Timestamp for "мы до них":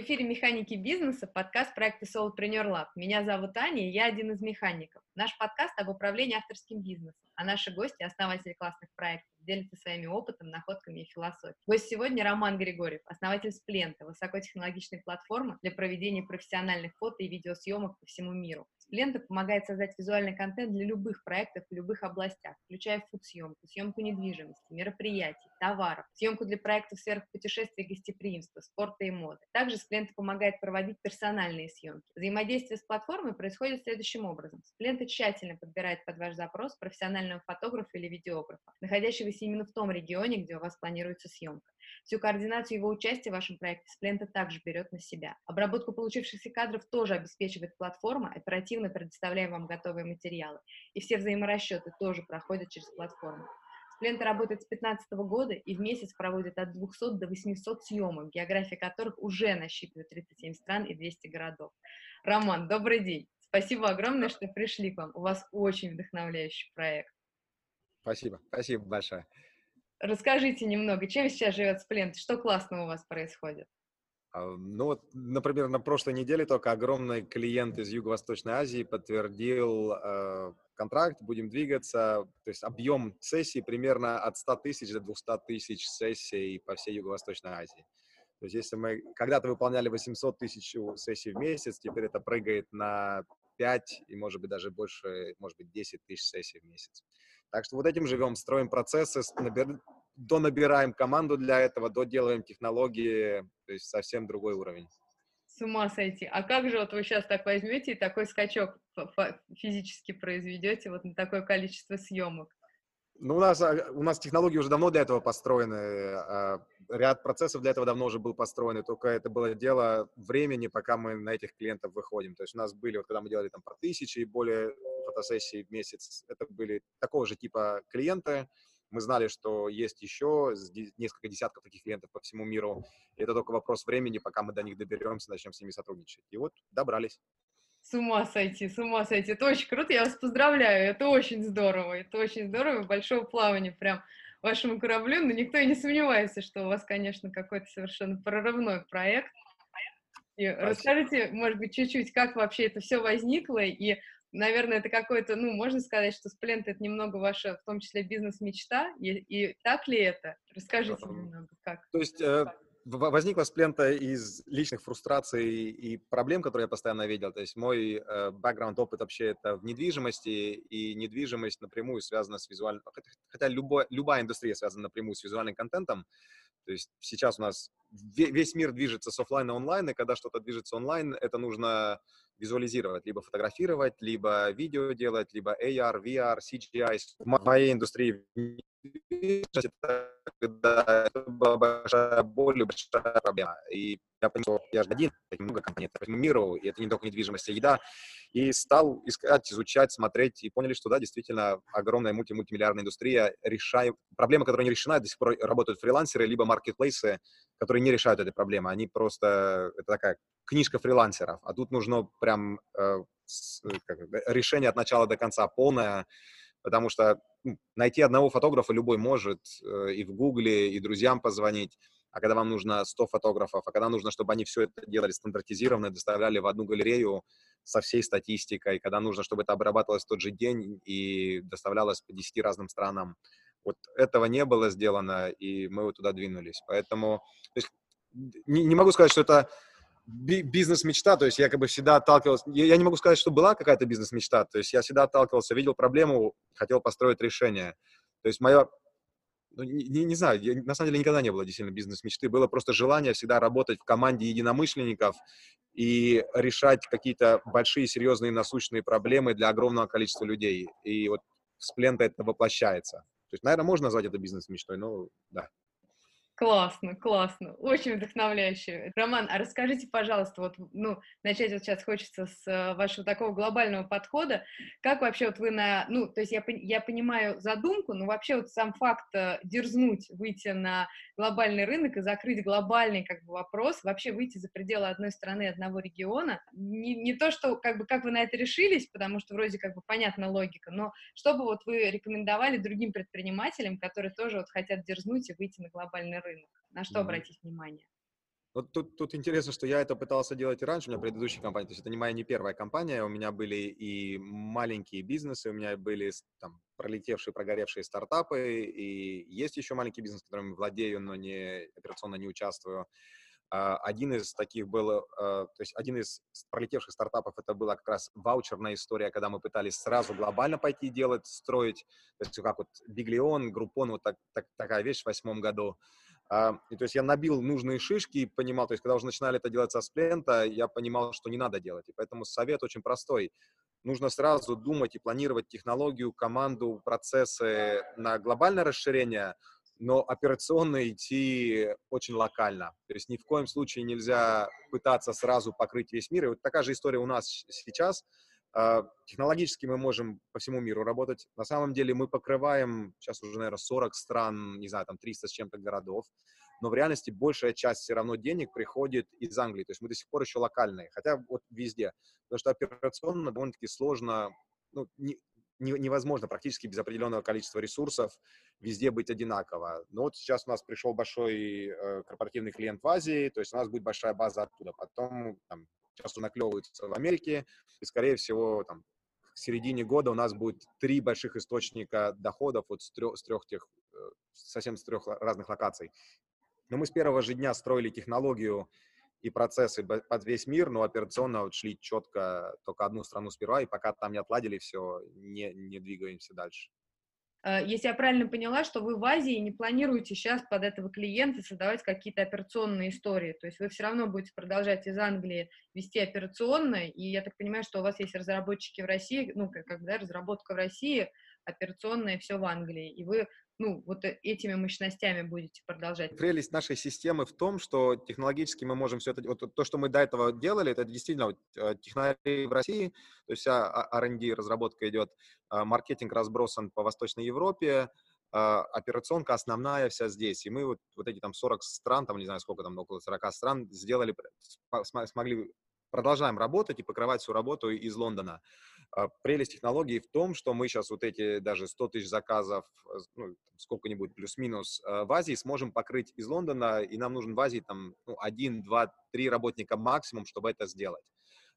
134.42-134.76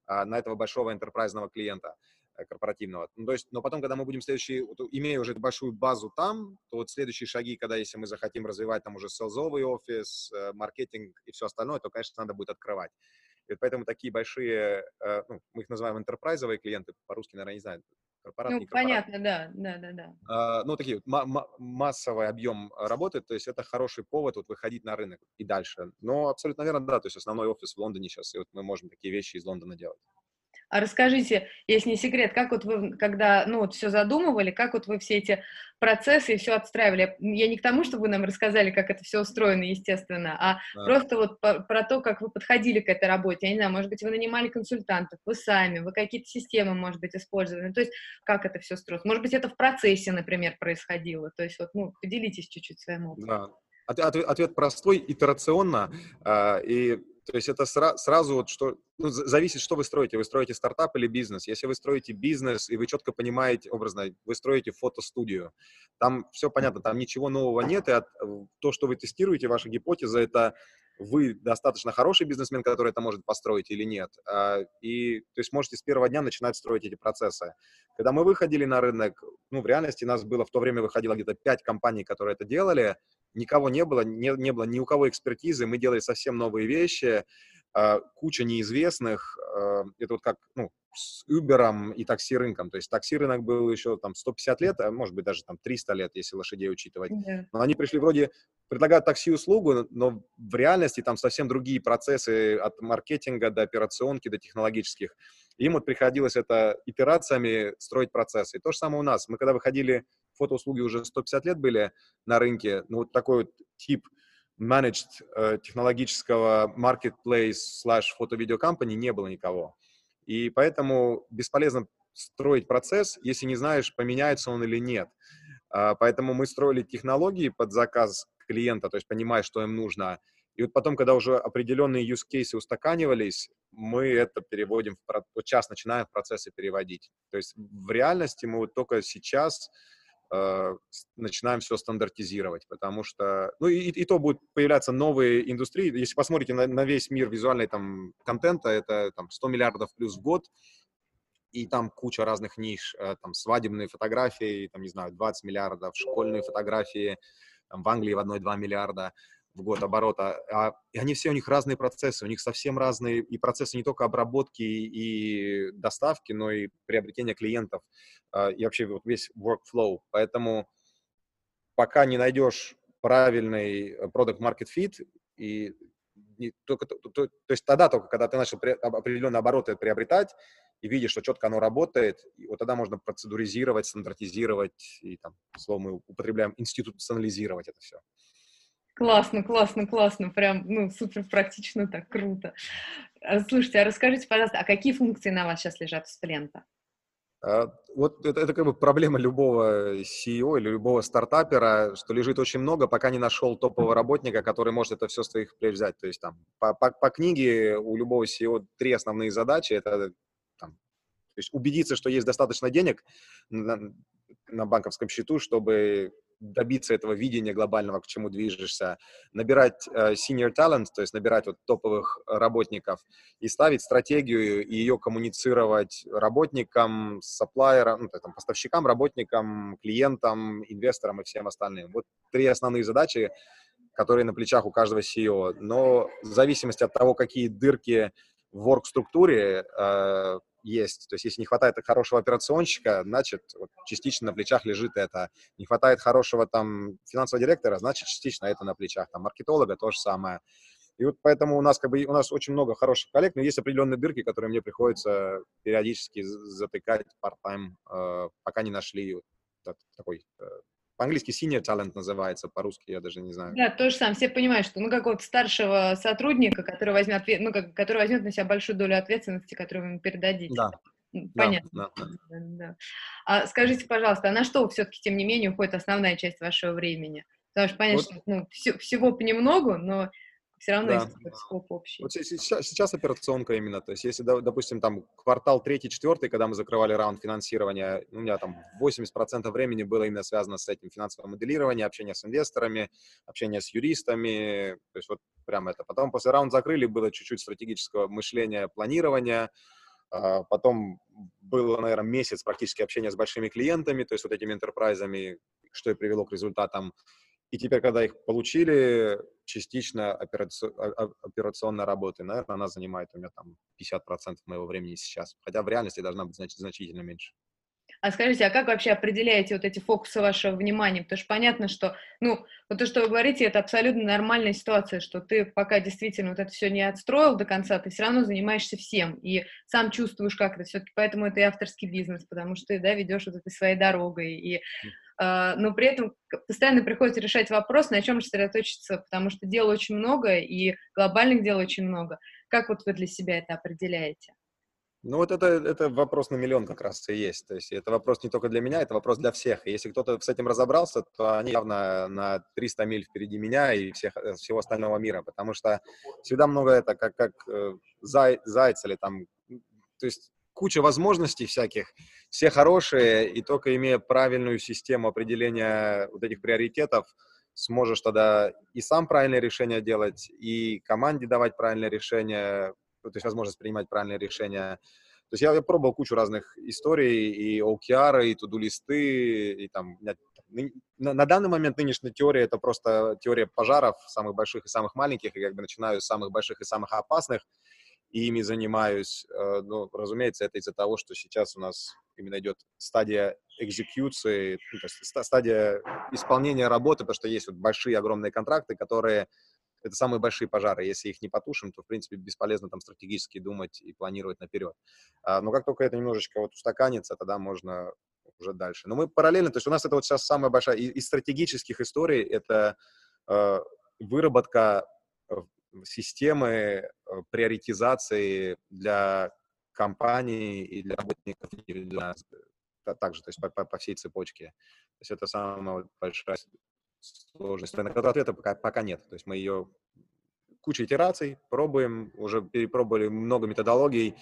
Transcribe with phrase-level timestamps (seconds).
[0.06, 1.96] а, на этого большого enterprise клиента
[2.38, 3.10] э, корпоративного.
[3.16, 6.60] Ну, то есть, но потом, когда мы будем следующий, вот, имея уже большую базу там,
[6.70, 11.32] то вот следующие шаги, когда если мы захотим развивать там уже селзовый офис, маркетинг и
[11.32, 12.92] все остальное, то, конечно, надо будет открывать.
[13.48, 17.84] И поэтому такие большие, э, ну, мы их называем enterprise клиенты, по-русски, наверное, не знаю,
[18.24, 20.16] корпорат, ну, понятно, да, да, да, да.
[20.30, 25.20] А, ну, такие, массовый объем работы, то есть это хороший повод вот выходить на рынок
[25.38, 25.92] и дальше.
[26.00, 28.90] Но абсолютно верно, да, то есть основной офис в Лондоне сейчас, и вот мы можем
[28.90, 30.00] такие вещи из Лондона делать.
[30.74, 34.88] А расскажите, если не секрет, как вот вы, когда, ну, вот все задумывали, как вот
[34.88, 35.44] вы все эти
[35.78, 37.16] процессы и все отстраивали?
[37.20, 40.86] Я не к тому, чтобы вы нам рассказали, как это все устроено, естественно, а да.
[40.86, 43.46] просто вот по, про то, как вы подходили к этой работе.
[43.46, 47.16] Я не знаю, может быть, вы нанимали консультантов, вы сами, вы какие-то системы, может быть,
[47.16, 47.72] использовали.
[47.72, 47.94] То есть,
[48.24, 49.06] как это все строилось?
[49.06, 51.30] Может быть, это в процессе, например, происходило.
[51.38, 53.28] То есть, вот, ну, поделитесь чуть-чуть своим опытом.
[53.28, 53.48] Да.
[53.86, 55.92] Ответ, ответ простой, итерационно,
[56.26, 60.18] э, и то есть это сра- сразу вот что, ну, зависит, что вы строите.
[60.18, 61.48] Вы строите стартап или бизнес.
[61.48, 65.52] Если вы строите бизнес, и вы четко понимаете, образно, вы строите фотостудию,
[66.00, 68.08] там все понятно, там ничего нового нет, и от,
[68.60, 70.54] то, что вы тестируете, ваша гипотеза, это
[71.00, 74.12] вы достаточно хороший бизнесмен, который это может построить или нет.
[74.30, 77.54] А, и, то есть, можете с первого дня начинать строить эти процессы.
[77.98, 81.36] Когда мы выходили на рынок, ну, в реальности нас было, в то время выходило где-то
[81.36, 82.96] пять компаний, которые это делали,
[83.34, 87.24] никого не было, не, не было ни у кого экспертизы, мы делали совсем новые вещи,
[88.16, 93.70] куча неизвестных, э, это вот как, ну, с Uber и такси-рынком, то есть такси-рынок был
[93.72, 97.46] еще там 150 лет, а может быть даже там 300 лет, если лошадей учитывать, yeah.
[97.52, 98.30] но они пришли вроде,
[98.68, 105.16] предлагают такси-услугу, но в реальности там совсем другие процессы от маркетинга до операционки, до технологических,
[105.58, 108.58] им вот приходилось это итерациями строить процессы.
[108.58, 111.92] И то же самое у нас, мы когда выходили фотоуслуги уже 150 лет были
[112.26, 114.08] на рынке, но вот такой вот тип
[114.60, 119.76] managed э, технологического marketplace slash фото-видео company не было никого.
[120.26, 125.10] И поэтому бесполезно строить процесс, если не знаешь, поменяется он или нет.
[125.70, 130.20] А, поэтому мы строили технологии под заказ клиента, то есть понимая, что им нужно.
[130.56, 135.70] И вот потом, когда уже определенные use cases устаканивались, мы это переводим, в, вот сейчас
[135.70, 137.10] начинаем процессы переводить.
[137.32, 139.72] То есть в реальности мы вот только сейчас э,
[141.16, 145.96] начинаем все стандартизировать, потому что, ну и, и то будут появляться новые индустрии.
[145.98, 150.22] Если посмотрите на, на весь мир визуальной там контента, это там 100 миллиардов плюс в
[150.22, 150.46] год,
[151.52, 156.42] и там куча разных ниш, э, там свадебные фотографии, там, не знаю, 20 миллиардов, школьные
[156.42, 157.18] фотографии,
[157.70, 159.14] там, в Англии в одной 2 миллиарда
[159.54, 163.20] в год оборота, а, и они все, у них разные процессы, у них совсем разные
[163.20, 167.82] и процессы не только обработки и доставки, но и приобретения клиентов,
[168.32, 170.00] а, и вообще вот весь workflow.
[170.12, 170.68] Поэтому
[171.76, 175.06] пока не найдешь правильный product market fit,
[175.38, 175.76] и
[176.38, 180.34] не, только, то, то, то есть тогда только, когда ты начал при, определенные обороты приобретать,
[180.82, 185.80] и видишь, что четко оно работает, и вот тогда можно процедуризировать, стандартизировать, и там, слово
[185.80, 188.00] мы употребляем, институционализировать это все.
[188.96, 192.54] Классно, классно, классно, прям, ну, супер практично, так круто.
[193.22, 196.64] А, слушайте, а расскажите, пожалуйста, а какие функции на вас сейчас лежат в Сплента?
[197.42, 202.60] А, вот это, это как бы проблема любого CEO или любого стартапера, что лежит очень
[202.60, 205.98] много, пока не нашел топового работника, который может это все с твоих плеч взять.
[205.98, 209.74] То есть там по, по, по книге у любого CEO три основные задачи.
[209.74, 210.14] Это
[210.58, 213.04] там, то есть убедиться, что есть достаточно денег
[213.50, 213.94] на,
[214.48, 218.98] на банковском счету, чтобы добиться этого видения глобального, к чему движешься,
[219.34, 223.00] набирать э, senior talent, то есть набирать вот топовых работников
[223.40, 231.24] и ставить стратегию и ее коммуницировать работникам, сапплайерам, ну, там, поставщикам, работникам, клиентам, инвесторам и
[231.24, 231.92] всем остальным.
[231.92, 233.32] Вот три основные задачи,
[233.94, 235.54] которые на плечах у каждого CEO.
[235.60, 238.12] Но в зависимости от того, какие дырки
[238.52, 241.08] в work-структуре э, есть.
[241.10, 245.30] То есть если не хватает хорошего операционщика, значит, вот, частично на плечах лежит это.
[245.58, 249.10] Не хватает хорошего там финансового директора, значит, частично это на плечах.
[249.12, 250.40] Там маркетолога то же самое.
[250.98, 253.58] И вот поэтому у нас как бы у нас очень много хороших коллег, но есть
[253.58, 259.24] определенные дырки, которые мне приходится периодически затыкать part-time, э, пока не нашли вот
[259.98, 260.46] такой э,
[261.04, 263.54] по-английски senior talent называется, по-русски я даже не знаю.
[263.58, 264.16] Да, то же самое.
[264.16, 268.46] Все понимают, что ну какого-то старшего сотрудника, который возьмет, ну, как, который возьмет на себя
[268.46, 270.54] большую долю ответственности, которую вы ему передадите.
[270.56, 270.72] Да.
[271.36, 271.70] Понятно.
[271.74, 272.38] Да, да, да.
[272.40, 272.76] да.
[273.26, 277.26] А скажите, пожалуйста, а на что все-таки, тем не менее, уходит основная часть вашего времени?
[277.54, 278.14] Потому что понятно, вот.
[278.14, 280.10] что ну, все, всего понемногу, но
[280.64, 280.94] все равно да.
[280.96, 282.02] есть скоп общий.
[282.02, 286.56] Вот сейчас, сейчас операционка именно, то есть если, допустим, там квартал третий, четвертый, когда мы
[286.56, 291.86] закрывали раунд финансирования, у меня там 80% времени было именно связано с этим финансовым моделированием,
[291.86, 292.90] общение с инвесторами,
[293.26, 295.84] общение с юристами, то есть вот прям это.
[295.84, 299.52] Потом после раунда закрыли, было чуть-чуть стратегического мышления, планирования,
[300.12, 301.02] а, потом
[301.42, 305.40] было, наверное, месяц практически общения с большими клиентами, то есть вот этими интерпрайзами,
[305.74, 306.94] что и привело к результатам
[307.54, 314.38] и теперь, когда их получили, частично операционная работа, наверное, она занимает у меня там 50%
[314.48, 315.36] моего времени сейчас.
[315.40, 317.34] Хотя в реальности должна быть значит, значительно меньше.
[318.02, 321.04] А скажите, а как вообще определяете вот эти фокусы вашего внимания?
[321.04, 325.22] Потому что понятно, что, ну, вот то, что вы говорите, это абсолютно нормальная ситуация, что
[325.22, 329.14] ты пока действительно вот это все не отстроил до конца, ты все равно занимаешься всем
[329.20, 332.96] и сам чувствуешь, как это все-таки, поэтому это и авторский бизнес, потому что ты, да,
[332.96, 334.64] ведешь вот этой своей дорогой, и
[335.20, 336.14] но при этом
[336.48, 341.58] постоянно приходится решать вопрос, на чем сосредоточиться, потому что дел очень много, и глобальных дел
[341.58, 342.20] очень много.
[342.50, 344.34] Как вот вы для себя это определяете?
[345.06, 347.46] Ну вот это, это вопрос на миллион как раз и есть.
[347.46, 349.68] То есть это вопрос не только для меня, это вопрос для всех.
[349.68, 353.92] И если кто-то с этим разобрался, то они явно на 300 миль впереди меня и
[353.92, 355.82] всех, э, всего остального мира, потому что
[356.24, 359.26] всегда много это как, как э, зай, зайц или там...
[360.00, 361.94] То есть куча возможностей всяких,
[362.30, 367.06] все хорошие, и только имея правильную систему определения вот этих приоритетов,
[367.54, 373.60] сможешь тогда и сам правильное решение делать, и команде давать правильное решение, то есть возможность
[373.60, 374.80] принимать правильные решения.
[375.30, 379.98] То есть я, я пробовал кучу разных историй, и OKR, и туду-листы, и там...
[380.02, 385.36] На, на данный момент нынешняя теория— это просто теория пожаров, самых больших и самых маленьких,
[385.36, 387.42] и как бы начинаю с самых больших и самых опасных,
[388.14, 389.26] и ими занимаюсь.
[389.32, 394.80] Э, ну, разумеется, это из-за того, что сейчас у нас именно идет стадия экзекьюции, ну,
[394.80, 399.28] то есть стадия исполнения работы, потому что есть вот большие огромные контракты, которые
[399.82, 400.86] это самые большие пожары.
[400.86, 404.76] Если их не потушим, то, в принципе, бесполезно там стратегически думать и планировать наперед.
[405.24, 407.92] А, но как только это немножечко вот устаканится, тогда можно
[408.40, 408.88] уже дальше.
[408.88, 412.24] Но мы параллельно, то есть у нас это вот сейчас самая большая, из стратегических историй
[412.24, 412.78] это
[413.28, 413.60] э,
[414.00, 414.86] выработка
[415.84, 416.90] системы э,
[417.30, 419.32] приоритизации для
[419.74, 422.14] компаний и для работников, для,
[423.00, 424.46] также, то есть по, по, по всей цепочке.
[424.46, 426.38] То есть это самая большая
[427.00, 429.08] сложность, на которую ответа пока, пока нет.
[429.10, 429.68] То есть мы ее
[430.62, 434.16] куча итераций, пробуем, уже перепробовали много методологий,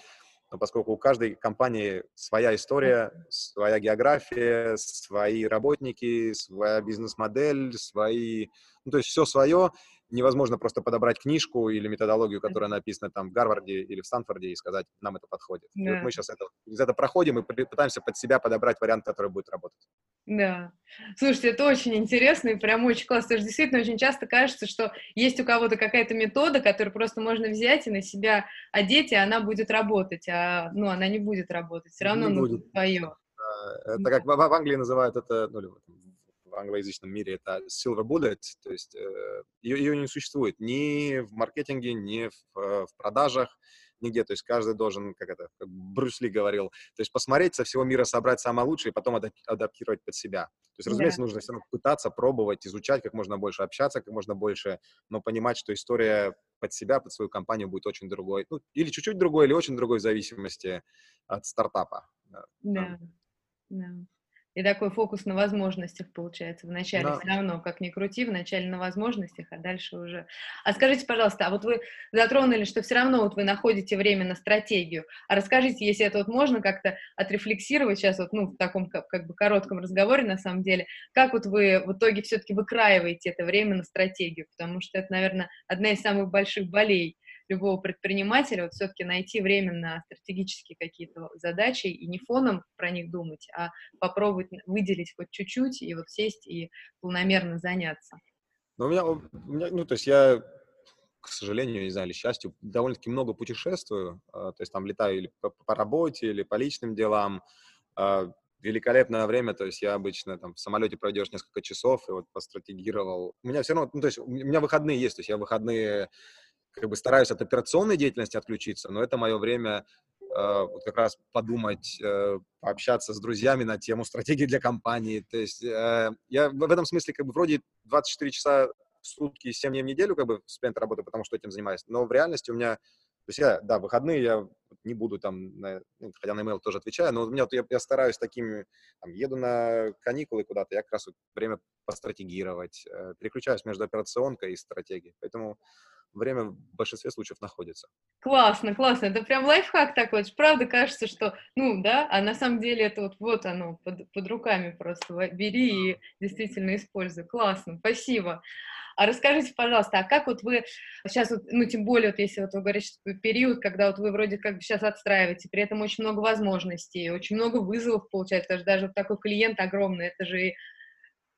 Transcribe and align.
но 0.50 0.58
поскольку 0.58 0.92
у 0.92 0.98
каждой 0.98 1.34
компании 1.34 2.02
своя 2.14 2.54
история, 2.54 3.10
своя 3.30 3.78
география, 3.78 4.76
свои 4.76 5.44
работники, 5.44 6.34
своя 6.34 6.82
бизнес-модель, 6.82 7.72
свои, 7.78 8.48
ну, 8.84 8.92
то 8.92 8.98
есть 8.98 9.08
все 9.08 9.24
свое, 9.24 9.70
невозможно 10.12 10.58
просто 10.58 10.82
подобрать 10.82 11.18
книжку 11.18 11.70
или 11.70 11.88
методологию, 11.88 12.40
которая 12.40 12.70
написана 12.70 13.10
там 13.10 13.30
в 13.30 13.32
Гарварде 13.32 13.80
или 13.82 14.00
в 14.00 14.06
Стэнфорде 14.06 14.48
и 14.48 14.56
сказать, 14.56 14.86
нам 15.00 15.16
это 15.16 15.26
подходит. 15.28 15.68
Да. 15.74 15.82
И 15.82 15.94
вот 15.94 16.02
мы 16.04 16.10
сейчас 16.12 16.30
это, 16.30 16.44
из 16.66 16.78
этого 16.78 16.94
проходим 16.94 17.38
и 17.38 17.42
пытаемся 17.42 18.00
под 18.00 18.16
себя 18.16 18.38
подобрать 18.38 18.80
вариант, 18.80 19.04
который 19.04 19.30
будет 19.30 19.48
работать. 19.48 19.80
Да. 20.26 20.72
Слушайте, 21.16 21.50
это 21.50 21.66
очень 21.66 21.94
интересно 21.94 22.50
и 22.50 22.56
прям 22.56 22.84
очень 22.84 23.06
классно. 23.06 23.22
Потому 23.22 23.40
что 23.40 23.46
действительно 23.46 23.80
очень 23.80 23.98
часто 23.98 24.26
кажется, 24.26 24.66
что 24.66 24.92
есть 25.14 25.40
у 25.40 25.44
кого-то 25.44 25.76
какая-то 25.76 26.14
метода, 26.14 26.60
которую 26.60 26.92
просто 26.92 27.20
можно 27.20 27.48
взять 27.48 27.86
и 27.86 27.90
на 27.90 28.02
себя 28.02 28.46
одеть, 28.70 29.12
и 29.12 29.16
она 29.16 29.40
будет 29.40 29.70
работать, 29.70 30.28
а 30.28 30.70
ну, 30.74 30.88
она 30.88 31.08
не 31.08 31.18
будет 31.18 31.50
работать. 31.50 31.92
Все 31.92 32.04
равно 32.04 32.28
не 32.28 32.34
нужно 32.34 32.58
будет. 32.58 32.70
свое. 32.70 33.14
Это 33.84 34.10
как 34.10 34.24
в 34.24 34.30
Англии 34.30 34.76
называют 34.76 35.16
это, 35.16 35.48
ну, 35.48 35.78
в 36.52 36.56
англоязычном 36.56 37.10
мире 37.10 37.34
это 37.34 37.60
silver 37.66 38.04
bullet, 38.04 38.40
то 38.62 38.70
есть 38.70 38.94
э, 38.94 39.42
ее, 39.62 39.78
ее 39.78 39.96
не 39.96 40.06
существует 40.06 40.60
ни 40.60 41.18
в 41.20 41.32
маркетинге, 41.32 41.94
ни 41.94 42.28
в, 42.28 42.58
э, 42.58 42.86
в 42.86 42.96
продажах, 42.96 43.56
нигде. 44.02 44.24
То 44.24 44.32
есть 44.32 44.42
каждый 44.42 44.74
должен, 44.74 45.14
как 45.14 45.30
это, 45.30 45.48
как 45.58 45.68
Брюс 45.68 46.20
Ли 46.20 46.28
говорил, 46.28 46.68
то 46.68 47.00
есть 47.00 47.12
посмотреть 47.12 47.54
со 47.54 47.64
всего 47.64 47.84
мира, 47.84 48.04
собрать 48.04 48.40
самое 48.40 48.66
лучшее 48.66 48.90
и 48.90 48.92
потом 48.92 49.18
адаптировать 49.46 50.04
под 50.04 50.14
себя. 50.14 50.44
То 50.44 50.78
есть, 50.78 50.88
разумеется, 50.88 51.20
yeah. 51.20 51.24
нужно 51.24 51.40
все 51.40 51.52
равно 51.52 51.64
пытаться, 51.70 52.10
пробовать, 52.10 52.66
изучать 52.66 53.02
как 53.02 53.14
можно 53.14 53.38
больше, 53.38 53.62
общаться 53.62 54.00
как 54.00 54.12
можно 54.12 54.34
больше, 54.34 54.78
но 55.08 55.20
понимать, 55.20 55.56
что 55.56 55.72
история 55.72 56.34
под 56.60 56.72
себя, 56.72 57.00
под 57.00 57.12
свою 57.12 57.28
компанию 57.28 57.68
будет 57.68 57.86
очень 57.86 58.08
другой. 58.08 58.46
Ну, 58.50 58.60
или 58.74 58.90
чуть-чуть 58.90 59.18
другой, 59.18 59.46
или 59.46 59.52
очень 59.52 59.76
другой 59.76 59.98
в 59.98 60.02
зависимости 60.02 60.82
от 61.26 61.46
стартапа. 61.46 62.08
Да. 62.24 62.44
Yeah. 62.64 62.98
Yeah. 63.70 64.06
И 64.54 64.62
такой 64.62 64.90
фокус 64.90 65.24
на 65.24 65.34
возможностях 65.34 66.12
получается. 66.12 66.66
Вначале 66.66 67.04
да. 67.04 67.18
все 67.18 67.28
равно, 67.28 67.60
как 67.60 67.80
ни 67.80 67.88
крути, 67.88 68.24
вначале 68.24 68.68
на 68.68 68.78
возможностях, 68.78 69.46
а 69.50 69.56
дальше 69.56 69.96
уже... 69.96 70.26
А 70.64 70.72
скажите, 70.72 71.06
пожалуйста, 71.06 71.46
а 71.46 71.50
вот 71.50 71.64
вы 71.64 71.80
затронули, 72.12 72.64
что 72.64 72.82
все 72.82 72.96
равно 72.96 73.22
вот 73.22 73.34
вы 73.34 73.44
находите 73.44 73.96
время 73.96 74.26
на 74.26 74.34
стратегию. 74.34 75.04
А 75.28 75.36
расскажите, 75.36 75.86
если 75.86 76.04
это 76.04 76.18
вот 76.18 76.28
можно 76.28 76.60
как-то 76.60 76.98
отрефлексировать 77.16 77.98
сейчас 77.98 78.18
вот, 78.18 78.32
ну, 78.32 78.48
в 78.48 78.56
таком 78.56 78.90
как, 78.90 79.08
как 79.08 79.26
бы 79.26 79.34
коротком 79.34 79.78
разговоре 79.78 80.24
на 80.24 80.36
самом 80.36 80.62
деле, 80.62 80.86
как 81.12 81.32
вот 81.32 81.46
вы 81.46 81.82
в 81.84 81.92
итоге 81.92 82.22
все-таки 82.22 82.52
выкраиваете 82.52 83.30
это 83.30 83.44
время 83.44 83.76
на 83.76 83.84
стратегию? 83.84 84.46
Потому 84.56 84.80
что 84.82 84.98
это, 84.98 85.10
наверное, 85.10 85.48
одна 85.66 85.90
из 85.90 86.00
самых 86.00 86.30
больших 86.30 86.68
болей 86.68 87.16
любого 87.52 87.80
предпринимателя, 87.80 88.64
вот 88.64 88.72
все-таки 88.72 89.04
найти 89.04 89.40
время 89.40 89.72
на 89.72 90.02
стратегические 90.06 90.76
какие-то 90.78 91.28
задачи 91.34 91.86
и 91.86 92.06
не 92.06 92.18
фоном 92.18 92.62
про 92.76 92.90
них 92.90 93.10
думать, 93.10 93.46
а 93.56 93.68
попробовать 94.00 94.48
выделить 94.66 95.12
хоть 95.16 95.30
чуть-чуть 95.30 95.82
и 95.82 95.94
вот 95.94 96.08
сесть 96.08 96.46
и 96.46 96.70
полномерно 97.00 97.58
заняться. 97.58 98.16
Ну, 98.78 98.86
у 98.86 98.88
меня, 98.88 99.04
у 99.04 99.20
меня, 99.46 99.68
ну, 99.70 99.84
то 99.84 99.92
есть 99.92 100.06
я, 100.06 100.42
к 101.20 101.28
сожалению, 101.28 101.82
не 101.82 101.90
знаю, 101.90 102.06
или 102.06 102.14
счастью, 102.14 102.54
довольно-таки 102.60 103.10
много 103.10 103.34
путешествую, 103.34 104.20
а, 104.32 104.52
то 104.52 104.62
есть 104.62 104.72
там 104.72 104.86
летаю 104.86 105.18
или 105.18 105.32
по, 105.40 105.50
по 105.50 105.74
работе, 105.74 106.28
или 106.28 106.42
по 106.42 106.54
личным 106.54 106.94
делам, 106.94 107.42
а, 107.94 108.32
великолепное 108.60 109.26
время, 109.26 109.54
то 109.54 109.64
есть 109.66 109.82
я 109.82 109.94
обычно 109.94 110.38
там 110.38 110.54
в 110.54 110.60
самолете 110.60 110.96
пройдешь 110.96 111.32
несколько 111.32 111.60
часов 111.60 112.08
и 112.08 112.12
вот 112.12 112.26
постратегировал. 112.32 113.34
У 113.42 113.48
меня 113.48 113.62
все 113.62 113.74
равно, 113.74 113.90
ну, 113.92 114.00
то 114.00 114.06
есть 114.06 114.18
у 114.18 114.26
меня 114.26 114.60
выходные 114.60 115.00
есть, 115.00 115.16
то 115.16 115.20
есть 115.20 115.28
я 115.28 115.36
выходные 115.36 116.08
как 116.72 116.88
бы 116.88 116.96
стараюсь 116.96 117.30
от 117.30 117.42
операционной 117.42 117.96
деятельности 117.96 118.36
отключиться, 118.36 118.90
но 118.90 119.02
это 119.02 119.16
мое 119.16 119.38
время 119.38 119.84
э, 120.20 120.24
вот 120.62 120.82
как 120.84 120.96
раз 120.96 121.18
подумать, 121.32 122.00
э, 122.02 122.38
пообщаться 122.60 123.12
с 123.14 123.20
друзьями 123.20 123.64
на 123.64 123.78
тему 123.78 124.04
стратегии 124.04 124.46
для 124.46 124.60
компании. 124.60 125.24
То 125.30 125.36
есть 125.36 125.62
э, 125.62 126.10
я 126.28 126.50
в 126.50 126.70
этом 126.70 126.84
смысле 126.84 127.14
как 127.14 127.26
бы 127.26 127.32
вроде 127.32 127.60
24 127.84 128.30
часа 128.30 128.68
в 129.00 129.06
сутки, 129.06 129.52
7 129.52 129.70
дней 129.70 129.82
в 129.82 129.86
неделю 129.86 130.16
как 130.16 130.26
бы 130.26 130.40
с 130.46 130.58
работы, 130.62 131.02
потому 131.02 131.24
что 131.24 131.36
этим 131.36 131.50
занимаюсь, 131.50 131.84
но 131.86 132.04
в 132.04 132.12
реальности 132.12 132.50
у 132.50 132.54
меня 132.54 132.78
то 133.24 133.30
есть 133.30 133.38
я, 133.38 133.60
да, 133.60 133.78
выходные 133.78 134.20
я 134.20 134.48
не 134.82 134.94
буду 134.94 135.20
там, 135.20 135.56
на, 135.60 135.80
ну, 136.00 136.12
хотя 136.20 136.34
на 136.34 136.40
email 136.40 136.58
тоже 136.58 136.78
отвечаю, 136.78 137.12
но 137.12 137.22
у 137.22 137.30
меня, 137.30 137.46
я, 137.52 137.64
я 137.70 137.78
стараюсь 137.78 138.18
такими, 138.18 138.66
там, 139.00 139.12
еду 139.12 139.36
на 139.36 139.92
каникулы 140.00 140.42
куда-то, 140.42 140.74
я 140.74 140.82
как 140.82 140.92
раз 140.92 141.06
время 141.36 141.60
постратегировать, 141.84 142.84
э, 142.90 143.14
переключаюсь 143.20 143.64
между 143.64 143.84
операционкой 143.84 144.52
и 144.52 144.56
стратегией. 144.56 145.14
Поэтому 145.20 145.56
время 146.14 146.44
в 146.44 146.56
большинстве 146.74 147.10
случаев 147.10 147.40
находится. 147.40 147.88
Классно, 148.20 148.74
классно. 148.74 149.06
Это 149.06 149.24
прям 149.24 149.44
лайфхак 149.44 149.94
такой. 149.94 150.24
Правда 150.36 150.66
кажется, 150.66 151.06
что, 151.06 151.36
ну, 151.56 151.82
да, 151.82 152.08
а 152.10 152.20
на 152.20 152.34
самом 152.34 152.60
деле 152.60 152.84
это 152.84 153.02
вот, 153.02 153.16
вот 153.18 153.46
оно, 153.46 153.78
под, 153.84 154.10
под 154.12 154.26
руками 154.28 154.74
просто. 154.78 155.28
Бери 155.28 155.92
и 155.92 155.98
действительно 156.20 156.76
используй. 156.76 157.24
Классно, 157.24 157.78
спасибо. 157.78 158.42
А 158.96 159.06
расскажите, 159.06 159.54
пожалуйста, 159.56 159.98
а 159.98 160.04
как 160.04 160.26
вот 160.26 160.42
вы 160.42 160.64
сейчас, 161.08 161.30
вот, 161.30 161.44
ну, 161.50 161.64
тем 161.64 161.84
более, 161.84 162.10
вот 162.10 162.18
если 162.18 162.42
вот 162.42 162.52
вы 162.52 162.60
говорите, 162.60 162.88
что 162.88 163.14
период, 163.14 163.60
когда 163.60 163.88
вот 163.88 163.98
вы 163.98 164.12
вроде 164.12 164.38
как 164.38 164.56
бы 164.56 164.60
сейчас 164.60 164.82
отстраиваете, 164.82 165.48
при 165.50 165.62
этом 165.62 165.80
очень 165.80 166.04
много 166.04 166.20
возможностей, 166.20 167.10
очень 167.10 167.36
много 167.36 167.58
вызовов 167.58 168.10
получается, 168.10 168.50
даже, 168.50 168.64
даже 168.64 168.86
вот 168.86 168.94
такой 168.94 169.18
клиент 169.18 169.58
огромный, 169.60 170.08
это 170.08 170.24
же 170.24 170.48
и 170.48 170.54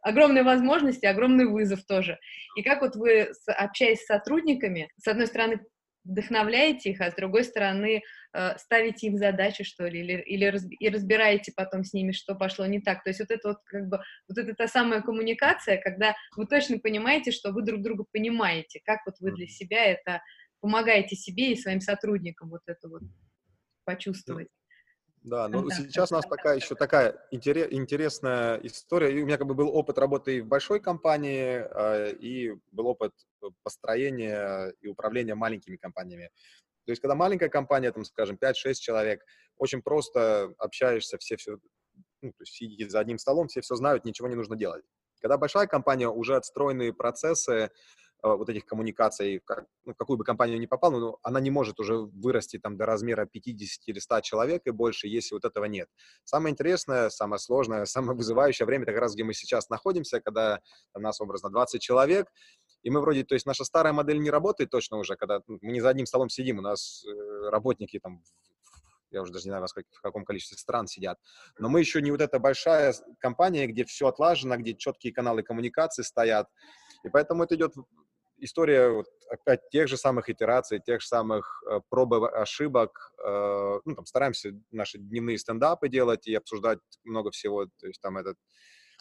огромные 0.05 0.45
возможности, 0.45 1.07
огромный 1.07 1.47
вызов 1.47 1.85
тоже. 1.87 2.19
И 2.57 2.63
как 2.63 2.83
вот 2.83 2.95
вы, 2.95 3.33
общаясь 3.47 4.03
с 4.03 4.07
сотрудниками, 4.07 4.91
с 4.99 5.09
одной 5.09 5.27
стороны, 5.27 5.61
вдохновляете 6.05 6.91
их, 6.91 7.01
а 7.01 7.11
с 7.11 7.15
другой 7.15 7.45
стороны, 7.45 8.03
э, 8.35 8.59
ставите 8.59 9.07
им 9.07 9.17
задачи, 9.17 9.65
что 9.65 9.87
ли, 9.87 10.01
или, 10.01 10.21
или 10.21 10.59
и 10.79 10.89
разбираете 10.91 11.53
потом 11.57 11.83
с 11.83 11.95
ними, 11.95 12.13
что 12.13 12.35
пошло 12.35 12.67
не 12.67 12.81
так. 12.81 13.03
То 13.03 13.11
есть 13.11 13.21
вот 13.21 13.31
это 13.31 13.49
вот 13.49 13.59
как 13.65 13.89
бы, 13.89 14.01
вот 14.29 14.37
это 14.37 14.55
та 14.55 14.69
самая 14.69 15.01
коммуникация, 15.01 15.79
когда 15.79 16.15
вы 16.37 16.47
точно 16.47 16.79
понимаете, 16.79 17.31
что 17.31 17.53
вы 17.53 17.63
друг 17.63 17.83
друга 17.83 18.05
понимаете, 18.13 18.83
как 18.85 19.01
вот 19.07 19.15
вы 19.21 19.33
для 19.33 19.47
себя 19.47 19.83
это 19.87 20.23
помогаете 20.61 21.17
себе 21.17 21.53
и 21.53 21.57
своим 21.57 21.81
сотрудникам 21.81 22.51
вот 22.51 22.63
это 22.67 22.89
вот 22.89 23.03
почувствовать. 23.87 24.49
Да, 25.25 25.49
но 25.49 25.63
да, 25.63 25.75
сейчас 25.75 26.13
у 26.13 26.17
нас 26.17 26.27
такая 26.27 26.57
еще 26.57 26.75
такая 26.75 27.19
интересная 27.31 28.57
история. 28.63 29.11
И 29.11 29.23
у 29.23 29.27
меня 29.27 29.39
как 29.39 29.47
бы 29.47 29.55
был 29.55 29.75
опыт 29.75 29.97
работы 29.99 30.37
и 30.37 30.41
в 30.43 30.47
большой 30.47 30.81
компании, 30.81 31.65
а, 31.71 32.11
и 32.11 32.55
был 32.73 32.89
опыт 32.89 33.13
построения 33.63 34.75
и 34.83 34.87
управления 34.87 35.35
маленькими 35.35 35.77
компаниями. 35.77 36.31
То 36.85 36.93
есть, 36.93 37.01
когда 37.01 37.15
маленькая 37.15 37.49
компания, 37.49 37.91
там, 37.91 38.05
скажем, 38.05 38.37
5-6 38.37 38.75
человек, 38.75 39.25
очень 39.57 39.81
просто 39.81 40.53
общаешься, 40.59 41.17
все 41.17 41.37
все, 41.39 41.57
ну, 42.21 42.31
то 42.31 42.43
есть 42.43 42.53
сидите 42.53 42.91
за 42.91 43.01
одним 43.01 43.17
столом, 43.17 43.49
все 43.49 43.63
все 43.63 43.77
знают, 43.77 44.05
ничего 44.05 44.29
не 44.29 44.35
нужно 44.35 44.57
делать. 44.57 44.85
Когда 45.23 45.39
большая 45.39 45.67
компания, 45.67 46.09
уже 46.09 46.37
отстроенные 46.37 46.93
процессы, 46.93 47.53
Э, 47.53 47.69
вот 48.25 48.49
этих 48.49 48.65
коммуникаций, 48.65 49.41
как, 49.45 49.67
ну, 49.85 49.95
какую 49.95 50.17
бы 50.17 50.25
компанию 50.25 50.59
ни 50.59 50.67
попал, 50.67 50.93
но 50.93 51.19
она 51.23 51.41
не 51.41 51.51
может 51.51 51.79
уже 51.79 51.97
вырасти 51.97 52.59
там 52.59 52.77
до 52.77 52.87
размера 52.87 53.27
50 53.27 53.83
или 53.87 53.99
100 53.99 54.21
человек 54.23 54.63
и 54.65 54.71
больше, 54.71 55.09
если 55.09 55.35
вот 55.35 55.45
этого 55.45 55.67
нет. 55.67 55.89
Самое 56.25 56.53
интересное, 56.53 57.11
самое 57.11 57.39
сложное, 57.39 57.85
самое 57.85 58.17
вызывающее 58.17 58.67
время, 58.67 58.85
это 58.85 58.93
как 58.93 59.03
раз 59.03 59.15
где 59.15 59.25
мы 59.25 59.35
сейчас 59.35 59.69
находимся, 59.69 60.21
когда 60.21 60.61
у 60.95 61.01
нас 61.01 61.21
образно 61.21 61.51
20 61.51 61.81
человек, 61.81 62.29
и 62.83 62.91
мы 62.91 63.01
вроде, 63.01 63.25
то 63.25 63.35
есть 63.35 63.47
наша 63.47 63.65
старая 63.65 63.93
модель 63.93 64.19
не 64.21 64.31
работает 64.31 64.71
точно 64.71 64.99
уже, 64.99 65.17
когда 65.17 65.41
ну, 65.47 65.59
мы 65.61 65.73
не 65.73 65.81
за 65.81 65.91
одним 65.91 66.07
столом 66.07 66.29
сидим, 66.29 66.59
у 66.59 66.63
нас 66.63 67.05
э, 67.07 67.51
работники 67.51 67.99
там 67.99 68.23
я 69.15 69.23
уже 69.23 69.33
даже 69.33 69.45
не 69.45 69.51
знаю, 69.51 69.65
в 69.67 70.01
каком 70.03 70.25
количестве 70.25 70.59
стран 70.59 70.89
сидят. 70.89 71.19
Но 71.59 71.69
мы 71.69 71.79
еще 71.79 72.03
не 72.03 72.11
вот 72.11 72.21
эта 72.21 72.41
большая 72.41 72.93
компания, 73.21 73.69
где 73.69 73.85
все 73.85 74.09
отлажено, 74.09 74.57
где 74.57 74.75
четкие 74.75 75.13
каналы 75.13 75.45
коммуникации 75.45 76.03
стоят. 76.03 76.49
И 77.05 77.09
поэтому 77.09 77.45
это 77.45 77.55
идет 77.55 77.75
история 78.45 78.91
вот, 78.91 79.07
опять 79.29 79.69
тех 79.71 79.89
же 79.89 79.97
самых 79.97 80.29
итераций, 80.29 80.81
тех 80.81 81.01
же 81.01 81.07
самых 81.07 81.63
э, 81.71 81.81
проб 81.89 82.15
ошибок. 82.15 83.13
Э, 83.25 83.81
ну, 83.85 83.95
там 83.95 84.07
стараемся 84.07 84.53
наши 84.71 84.99
дневные 84.99 85.39
стендапы 85.39 85.89
делать 85.89 86.27
и 86.27 86.35
обсуждать 86.35 86.79
много 87.05 87.31
всего. 87.31 87.67
То 87.79 87.87
есть 87.87 88.01
там 88.01 88.17
этот 88.17 88.37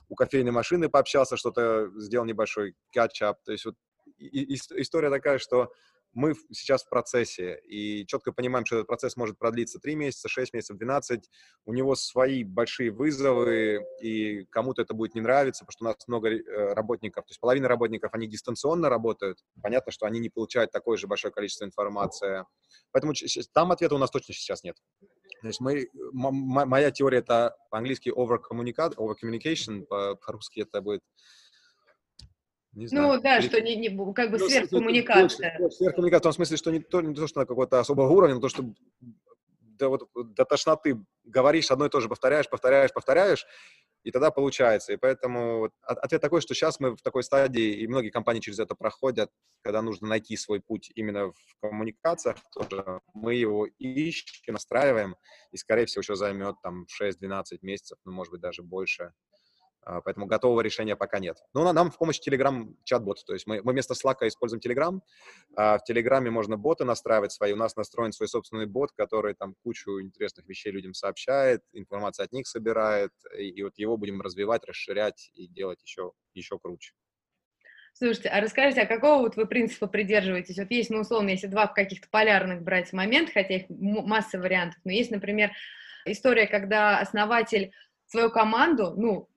у 0.10 0.16
кофейной 0.16 0.52
машины 0.52 0.90
пообщался, 0.90 1.38
что-то 1.38 1.90
сделал 2.00 2.26
небольшой 2.26 2.76
catch-up. 2.96 3.36
То 3.46 3.52
есть 3.52 3.66
вот 3.66 3.76
и, 4.18 4.56
и, 4.56 4.56
история 4.56 5.10
такая, 5.10 5.38
что 5.38 5.72
мы 6.14 6.36
сейчас 6.52 6.84
в 6.84 6.90
процессе 6.90 7.60
и 7.66 8.06
четко 8.06 8.32
понимаем, 8.32 8.66
что 8.66 8.78
этот 8.78 8.88
процесс 8.88 9.18
может 9.18 9.38
продлиться 9.38 9.80
3 9.80 9.96
месяца, 9.96 10.30
6 10.30 10.54
месяцев, 10.54 10.78
12. 10.78 11.30
У 11.66 11.74
него 11.74 11.96
свои 11.96 12.44
большие 12.44 12.92
вызовы, 12.92 13.84
и 14.02 14.46
кому-то 14.46 14.82
это 14.82 14.94
будет 14.94 15.16
не 15.16 15.22
нравиться, 15.22 15.66
потому 15.66 15.72
что 15.72 15.86
у 15.86 15.88
нас 15.88 16.08
много 16.08 16.30
э, 16.30 16.74
работников, 16.74 17.26
то 17.26 17.32
есть 17.32 17.40
половина 17.40 17.68
работников, 17.68 18.14
они 18.14 18.28
дистанционно 18.28 18.90
работают. 18.90 19.40
Понятно, 19.62 19.92
что 19.92 20.06
они 20.06 20.20
не 20.20 20.30
получают 20.30 20.72
такое 20.72 20.98
же 20.98 21.08
большое 21.08 21.34
количество 21.34 21.66
информации. 21.66 22.46
Поэтому 22.92 23.14
там 23.54 23.72
ответа 23.72 23.96
у 23.96 24.00
нас 24.00 24.12
точно 24.12 24.34
сейчас 24.34 24.64
нет. 24.64 24.78
То 25.42 25.48
есть 25.48 25.60
мы, 25.60 25.90
моя 26.14 26.92
теория 26.92 27.18
это 27.18 27.56
по-английски 27.70 28.10
over 28.10 28.40
communication, 28.40 29.86
по-русски 29.86 30.62
это 30.62 30.82
будет 30.82 31.02
не 32.74 32.88
знаю. 32.88 33.14
Ну 33.14 33.22
да, 33.22 33.42
что 33.42 33.62
не, 33.62 33.76
не, 33.76 33.90
как 34.14 34.32
бы 34.32 34.38
ну, 34.38 34.50
сверхкоммуникация. 34.50 35.70
Сверхкоммуникация 35.70 36.20
в 36.20 36.24
том 36.24 36.34
смысле, 36.34 36.58
что 36.58 36.72
не 36.72 36.80
то, 36.80 37.02
не 37.02 37.14
то, 37.14 37.28
что 37.28 37.40
на 37.40 37.46
какого-то 37.46 37.80
особого 37.80 38.10
уровня, 38.10 38.36
но 38.36 38.42
то, 38.42 38.50
что 38.50 38.64
до, 39.62 39.90
вот, 39.90 40.10
до 40.16 40.46
тошноты 40.46 40.98
говоришь 41.24 41.72
одно 41.72 41.86
и 41.86 41.90
то 41.90 42.00
же, 42.00 42.10
повторяешь, 42.10 42.50
повторяешь, 42.50 42.94
повторяешь, 42.94 43.46
и 44.04 44.12
тогда 44.12 44.32
получается. 44.32 44.94
И 44.94 44.98
поэтому 44.98 45.72
ответ 45.82 46.22
такой, 46.22 46.42
что 46.42 46.54
сейчас 46.54 46.80
мы 46.80 46.96
в 46.96 47.02
такой 47.02 47.24
стадии, 47.24 47.74
и 47.74 47.88
многие 47.88 48.10
компании 48.10 48.42
через 48.42 48.60
это 48.60 48.76
проходят, 48.76 49.30
когда 49.62 49.82
нужно 49.82 50.08
найти 50.08 50.36
свой 50.36 50.60
путь 50.60 50.92
именно 50.96 51.32
в 51.32 51.56
коммуникациях, 51.62 52.38
тоже 52.54 53.02
мы 53.14 53.36
его 53.36 53.66
ищем, 53.66 54.54
настраиваем, 54.54 55.16
и, 55.52 55.58
скорее 55.58 55.86
всего, 55.86 56.02
еще 56.02 56.16
займет 56.16 56.56
там 56.62 56.86
6-12 57.02 57.60
месяцев, 57.62 57.98
ну, 58.06 58.12
может 58.12 58.32
быть, 58.32 58.42
даже 58.42 58.62
больше, 58.62 59.14
поэтому 59.86 60.26
готового 60.26 60.62
решения 60.62 60.96
пока 60.96 61.20
нет. 61.20 61.38
Но 61.54 61.72
нам 61.72 61.92
в 61.92 61.98
помощь 61.98 62.20
Telegram 62.20 62.74
чат-бот. 62.84 63.26
То 63.26 63.34
есть 63.34 63.48
мы, 63.48 63.62
мы 63.64 63.74
вместо 63.74 63.94
Slack 63.94 64.28
используем 64.28 64.62
Telegram. 64.62 65.00
А 65.56 65.78
в 65.78 65.84
Телеграме 65.84 66.30
можно 66.30 66.58
боты 66.58 66.86
настраивать 66.86 67.32
свои. 67.32 67.54
У 67.54 67.58
нас 67.58 67.76
настроен 67.76 68.12
свой 68.12 68.28
собственный 68.28 68.66
бот, 68.66 68.92
который 68.92 69.34
там 69.34 69.56
кучу 69.64 70.02
интересных 70.02 70.48
вещей 70.48 70.72
людям 70.72 70.94
сообщает, 70.94 71.62
информацию 71.74 72.26
от 72.26 72.32
них 72.32 72.48
собирает. 72.48 73.12
И, 73.38 73.50
и 73.50 73.64
вот 73.64 73.74
его 73.78 73.98
будем 73.98 74.22
развивать, 74.22 74.66
расширять 74.66 75.32
и 75.34 75.48
делать 75.48 75.82
еще, 75.84 76.12
еще 76.34 76.60
круче. 76.60 76.94
Слушайте, 77.96 78.30
а 78.30 78.42
расскажите, 78.42 78.82
а 78.82 78.86
какого 78.88 79.22
вот 79.22 79.36
вы 79.36 79.46
принципа 79.46 79.86
придерживаетесь? 79.86 80.58
Вот 80.58 80.72
есть, 80.72 80.90
ну, 80.90 81.02
условно, 81.02 81.30
если 81.30 81.46
два 81.46 81.68
каких-то 81.68 82.08
полярных 82.10 82.64
брать 82.64 82.92
момента, 82.92 83.32
хотя 83.32 83.58
их 83.58 83.66
масса 83.70 84.40
вариантов, 84.40 84.80
но 84.84 84.92
есть, 84.92 85.12
например, 85.12 85.52
история, 86.06 86.48
когда 86.48 87.00
основатель 87.00 87.72
свою 88.08 88.32
команду, 88.32 88.94
ну, 88.98 89.30